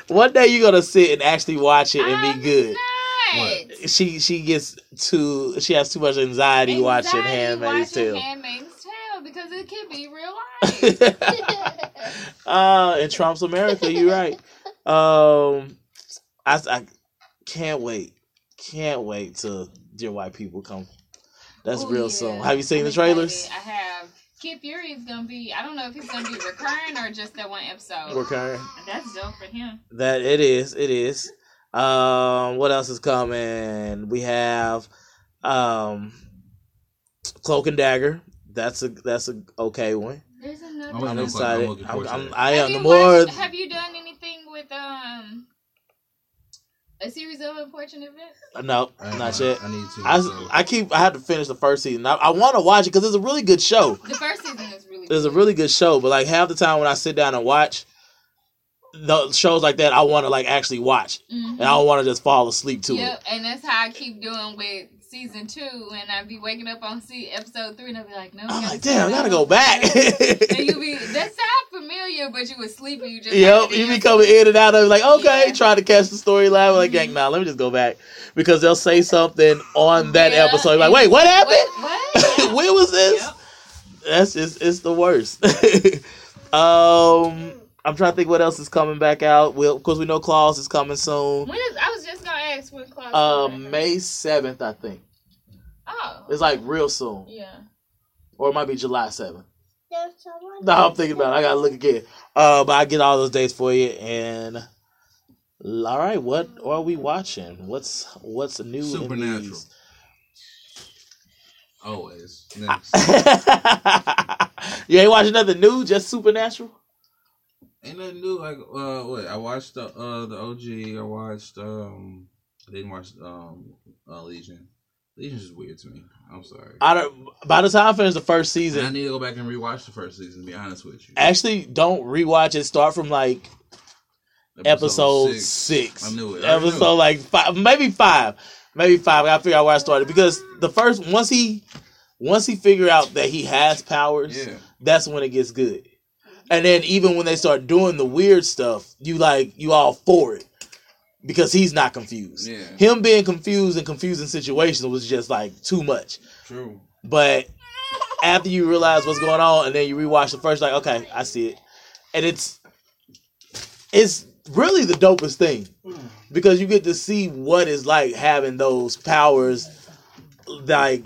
[0.08, 2.76] One day you're gonna sit and actually watch it and I'm be good.
[2.76, 3.88] not.
[3.88, 8.20] She she gets too she has too much anxiety, watching Anxiety Handmaid's watching Tale.
[8.20, 10.34] Handmaid's Tale because it could be real
[11.12, 11.76] life.
[12.46, 14.34] uh, in Trump's America, you're right.
[14.86, 15.76] Um,
[16.46, 16.86] I, I
[17.44, 18.14] can't wait,
[18.56, 20.86] can't wait till Dear White People come.
[21.64, 22.08] That's Oh, real yeah.
[22.08, 22.40] soon.
[22.42, 23.44] Have you seen I'm the trailers?
[23.44, 23.68] excited.
[23.68, 24.08] I have.
[24.40, 25.52] Kid Fury is gonna be.
[25.52, 28.10] I don't know if he's gonna be recurring or just that one episode.
[28.10, 28.56] Okay.
[28.86, 29.80] That's dope for him.
[29.92, 31.32] That it is, it is.
[31.74, 34.08] Um, what else is coming?
[34.08, 34.88] We have
[35.42, 36.12] um,
[37.42, 38.20] Cloak and Dagger.
[38.50, 40.22] That's a that's a okay one.
[40.42, 40.96] There's another.
[40.96, 41.68] I'm I'm excited.
[41.88, 42.34] I'm I'm, I'm.
[42.34, 42.72] I have am.
[42.74, 45.46] The more watched- have you done anything with um
[47.00, 48.66] a series of unfortunate events?
[48.66, 49.58] no, I- not yet.
[49.62, 50.02] I need to.
[50.04, 52.04] I, I keep I have to finish the first season.
[52.06, 53.94] I, I want to watch it because it's a really good show.
[53.94, 55.06] The first season is really.
[55.10, 57.44] It's a really good show, but like half the time when I sit down and
[57.44, 57.84] watch
[58.94, 61.52] the shows like that, I want to like actually watch, Mhm.
[61.52, 64.20] and I don't want to just fall asleep to Yep, and that's how I keep
[64.22, 65.90] doing with season two.
[65.92, 68.44] And I'd be waking up on see episode three, and I'd be like, no.
[68.48, 69.82] I'm like, damn, I gotta go back.
[69.84, 73.10] and you be that sound familiar, but you was sleeping.
[73.10, 74.00] You just Yep, you be in.
[74.00, 75.52] coming in and out of like, okay, Yeah.
[75.52, 76.74] try to catch the storyline.
[76.76, 77.96] Like, gang, nah, let me just go back
[78.34, 80.70] because they'll say something on that Yeah, episode.
[80.70, 81.56] You're like, wait, what happened?
[81.82, 82.14] What?
[82.14, 82.54] what?
[82.54, 83.22] Where was this?
[83.22, 83.34] Yep.
[84.06, 85.44] That's just it's the worst.
[86.54, 87.52] um,
[87.84, 89.54] I'm trying to think what else is coming back out.
[89.54, 91.46] Well, of course, we know Claws is coming soon.
[91.46, 92.04] When is, I was
[92.60, 93.50] just gonna ask when Claws.
[93.52, 93.56] Uh.
[93.56, 95.00] May seventh, I think.
[95.86, 96.26] Oh.
[96.28, 97.54] It's like real soon, Yeah.
[98.36, 99.46] or it might be July seventh.
[99.90, 100.64] There's someone.
[100.64, 101.32] No, I'm thinking about.
[101.32, 101.36] it.
[101.38, 102.02] I gotta look again.
[102.36, 103.88] Uh, but I get all those dates for you.
[103.88, 104.56] And
[105.64, 107.66] all right, what are we watching?
[107.66, 108.82] What's what's the new?
[108.82, 109.40] Supernatural.
[109.42, 109.70] these?
[111.84, 112.46] Always.
[112.58, 112.94] Next.
[114.88, 116.70] you ain't watching nothing new, just Supernatural.
[117.82, 118.38] Ain't nothing new.
[118.40, 119.26] Like uh, what?
[119.26, 120.98] I watched the uh the OG.
[120.98, 122.28] I watched um.
[122.68, 123.72] I didn't watch um
[124.08, 124.68] uh, Legion.
[125.16, 126.02] Legion's just weird to me.
[126.32, 126.76] I'm sorry.
[126.80, 127.28] I don't.
[127.46, 129.84] By the time I finish the first And I need to go back and rewatch
[129.84, 130.42] the first season.
[130.42, 131.14] To be honest with you.
[131.16, 132.64] actually, don't rewatch it.
[132.64, 133.48] Start from like
[134.64, 136.06] episode six.
[136.06, 136.44] I knew it.
[136.44, 136.96] I already knew Episode it.
[136.96, 138.34] like five, maybe five,
[138.74, 139.24] maybe five.
[139.24, 141.64] I gotta figure out where I started because the first once he
[142.18, 144.54] once he figure out that he has powers, Yeah.
[144.80, 145.88] that's when it gets good.
[146.50, 150.34] And then even when they start doing the weird stuff, you like you all for
[150.34, 150.47] it
[151.28, 152.48] because he's not confused.
[152.48, 152.64] Yeah.
[152.78, 156.20] Him being confused in confusing situations was just like too much.
[156.46, 156.80] True.
[157.04, 157.48] But
[158.24, 161.24] after you realize what's going on, and then you rewatch the first, like, okay, I
[161.24, 161.60] see it,
[162.14, 162.58] and it's
[163.92, 165.68] it's really the dopest thing
[166.32, 169.86] because you get to see what it's like having those powers,
[170.46, 171.04] like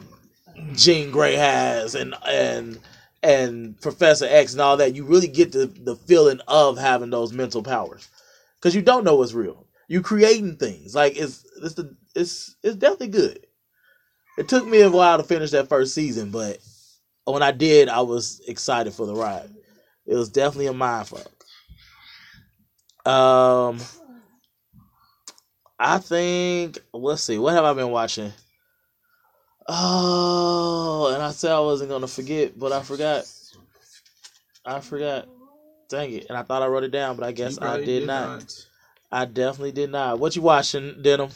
[0.74, 2.78] Jean Grey has, and and
[3.24, 4.94] and Professor X and all that.
[4.94, 8.08] You really get the the feeling of having those mental powers
[8.60, 9.66] because you don't know what's real.
[9.88, 13.46] You creating things like it's it's the it's it's definitely good.
[14.38, 16.58] It took me a while to finish that first season, but
[17.24, 19.50] when I did, I was excited for the ride.
[20.06, 21.30] It was definitely a mind fuck.
[23.06, 23.78] Um,
[25.78, 28.32] I think let's see, what have I been watching?
[29.68, 33.24] Oh, and I said I wasn't gonna forget, but I forgot.
[34.64, 35.28] I forgot.
[35.88, 36.26] Dang it!
[36.28, 38.44] And I thought I wrote it down, but I guess I probably did not.
[39.12, 40.18] I definitely did not.
[40.18, 41.28] What you watching, Denim?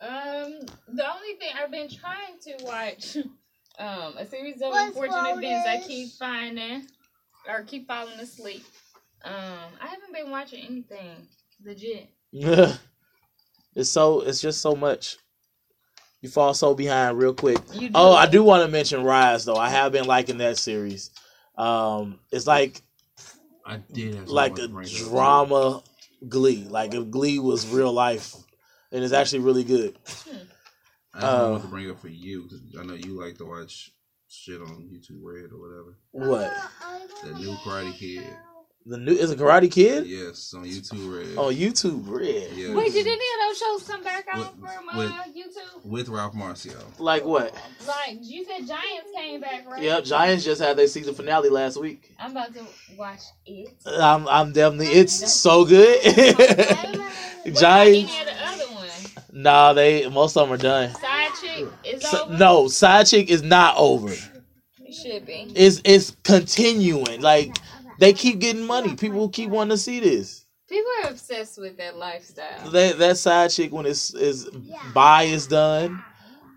[0.00, 3.16] Um, the only thing I've been trying to watch,
[3.78, 6.86] um, a series of What's unfortunate events I keep finding
[7.46, 8.64] or keep falling asleep.
[9.22, 9.34] Um,
[9.82, 11.28] I haven't been watching anything
[11.62, 12.08] legit.
[13.76, 15.18] it's so it's just so much.
[16.22, 17.58] You fall so behind real quick.
[17.94, 19.56] Oh, I do want to mention Rise though.
[19.56, 21.10] I have been liking that series.
[21.56, 22.80] Um, it's like
[23.66, 25.10] I did like a something to bring up.
[25.10, 25.82] drama
[26.28, 26.66] Glee.
[26.68, 28.34] Like if Glee was real life,
[28.92, 29.96] and it's actually really good.
[31.14, 33.44] I have Uh, one to bring up for you because I know you like to
[33.44, 33.90] watch
[34.28, 35.98] shit on YouTube Red or whatever.
[36.12, 36.52] What
[37.24, 38.24] The new Karate Kid.
[38.86, 41.36] The new is a Karate Kid Yes, on YouTube Red.
[41.38, 42.02] on YouTube?
[42.08, 42.50] Red.
[42.56, 42.74] Yeah.
[42.74, 45.84] Wait, did any of those shows come back out With- from uh, with- YouTube?
[45.84, 46.82] With Ralph Macchio.
[46.98, 47.54] Like what?
[47.86, 49.82] Like you said, Giants came back, right?
[49.82, 52.10] Yep, Giants just had their season finale last week.
[52.18, 52.64] I'm about to
[52.96, 53.68] watch it.
[53.86, 56.00] I'm I'm definitely it's so good.
[57.42, 58.12] What Giants.
[58.12, 59.14] any of the other ones?
[59.32, 60.94] Nah, they most of them are done.
[60.94, 62.36] Side chick is So- over.
[62.38, 64.10] no, side chick is not over.
[64.10, 65.52] it should be.
[65.54, 67.20] It's it's continuing.
[67.20, 67.56] Like
[68.00, 68.96] they keep getting money.
[68.96, 70.44] People keep wanting to see this.
[70.68, 72.70] People are obsessed with that lifestyle.
[72.70, 74.48] That that side chick when it's is
[74.94, 76.02] buy is done.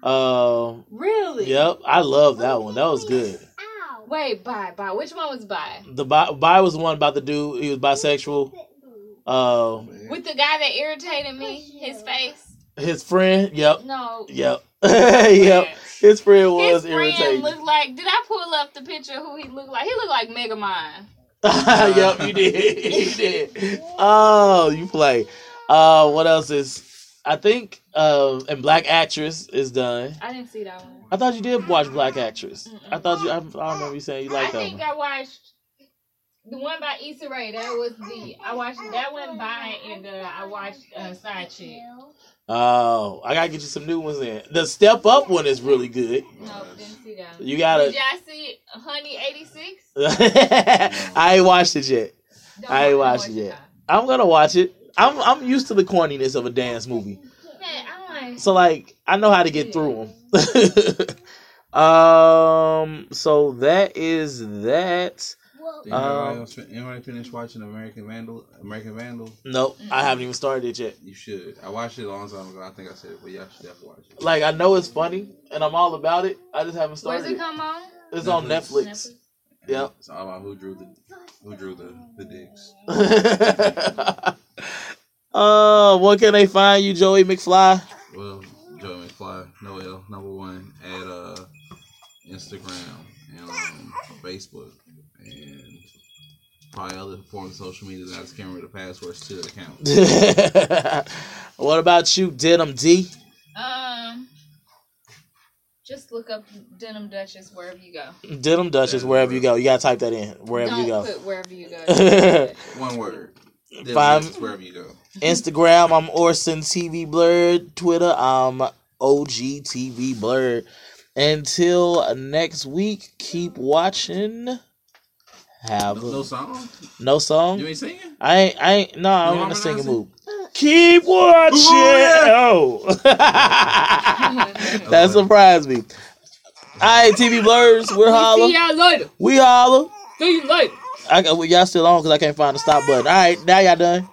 [0.04, 1.46] Um, Really?
[1.46, 2.76] yep, I love that one.
[2.76, 3.40] That was good.
[4.08, 4.92] Wait, bye, bye.
[4.92, 5.82] Which one was bye?
[5.88, 7.64] The buy, buy was the one about the dude.
[7.64, 8.54] He was bisexual.
[9.26, 12.54] Uh, With the guy that irritated me, his face.
[12.78, 13.52] his friend.
[13.58, 14.26] Yep, No.
[14.30, 15.68] yep, yep.
[16.02, 17.42] His friend was His friend irritating.
[17.42, 17.96] looked like.
[17.96, 19.86] Did I pull up the picture of who he looked like?
[19.88, 21.06] He looked like Megamind.
[21.96, 22.94] yep, you did.
[22.94, 23.82] you did.
[24.00, 25.26] Oh, you play.
[25.68, 26.90] Uh, what else is?
[27.26, 30.14] I think uh, and Black Actress is done.
[30.22, 31.06] I didn't see that one.
[31.12, 32.70] I thought you did watch Black Actress.
[32.92, 33.30] I thought you.
[33.30, 34.90] I, I remember you saying you I liked that think one.
[34.90, 35.43] I watched
[36.50, 37.52] the one by Issa Rae.
[37.52, 41.80] That was the I watched that one by and uh, I watched uh, Side Chick.
[42.50, 44.44] Oh, I gotta get you some new ones in.
[44.52, 46.26] The Step Up one is really good.
[46.42, 47.42] No, didn't see that.
[47.42, 47.86] You gotta.
[47.86, 49.84] Did y'all see Honey eighty six?
[51.16, 52.14] I ain't watched it yet.
[52.68, 53.60] I ain't watched it yet.
[53.88, 54.76] I'm gonna watch it.
[54.98, 57.20] I'm I'm used to the corniness of a dance movie,
[58.10, 61.74] like, so like I know how to get through them.
[61.82, 65.36] um, so that is that.
[65.64, 68.46] Well, Did anybody, Um, else, anybody finish watching American Vandal?
[68.62, 69.32] American Vandal?
[69.46, 70.96] Nope, I haven't even started it yet.
[71.02, 71.56] You should.
[71.64, 72.62] I watched it a long time ago.
[72.62, 74.22] I think I said it, but y'all should definitely watch it.
[74.22, 76.38] Like I know it's funny and I'm all about it.
[76.54, 77.38] I just haven't started it it.
[77.38, 77.82] come on?
[78.12, 78.88] It's on Netflix.
[78.88, 79.14] Netflix.
[79.68, 79.94] Yep.
[80.00, 80.88] It's all about who drew the
[81.44, 82.74] who drew the the dicks.
[85.34, 87.82] uh, what can they find you, Joey McFly?
[88.16, 88.44] Well,
[88.82, 91.38] Joey McFly, Noel, number one at uh
[92.30, 92.98] Instagram
[93.38, 94.72] and um, Facebook
[95.26, 95.78] and
[96.72, 99.48] probably other forms of social media that I just can't remember the passwords to the
[99.48, 101.08] account.
[101.58, 103.08] what about you, Denim D?
[103.56, 104.28] Um,
[105.86, 106.44] just look up
[106.80, 108.10] Denim Duchess wherever you go.
[108.38, 109.56] Denim Duchess, wherever you go.
[109.56, 110.30] You gotta type that in.
[110.46, 111.04] Wherever Don't you go.
[111.06, 112.52] put wherever you go.
[112.78, 113.34] One word.
[113.72, 114.86] Devil Five- Justice, wherever you go.
[115.20, 117.76] Instagram, I'm Orson TV Blurred.
[117.76, 120.66] Twitter, I'm OG TV Blurred.
[121.16, 124.58] Until next week, keep watching.
[125.64, 126.68] Have No, no song?
[127.00, 127.60] no song.
[127.60, 128.00] You ain't singing?
[128.20, 129.94] I ain't, I ain't, no, I'm You in a singing harmonizing?
[129.94, 130.08] mood.
[130.54, 131.58] Keep watching.
[131.62, 132.84] Oh,
[134.90, 135.78] that surprised me.
[135.78, 137.92] All right, TV blurs.
[137.92, 138.50] We're See holla.
[138.50, 139.10] y'all later.
[139.20, 139.90] We holla.
[140.18, 140.74] See you later.
[141.10, 143.08] I got well, y'all still on because I can't find the stop button.
[143.08, 144.08] All right, now y'all done.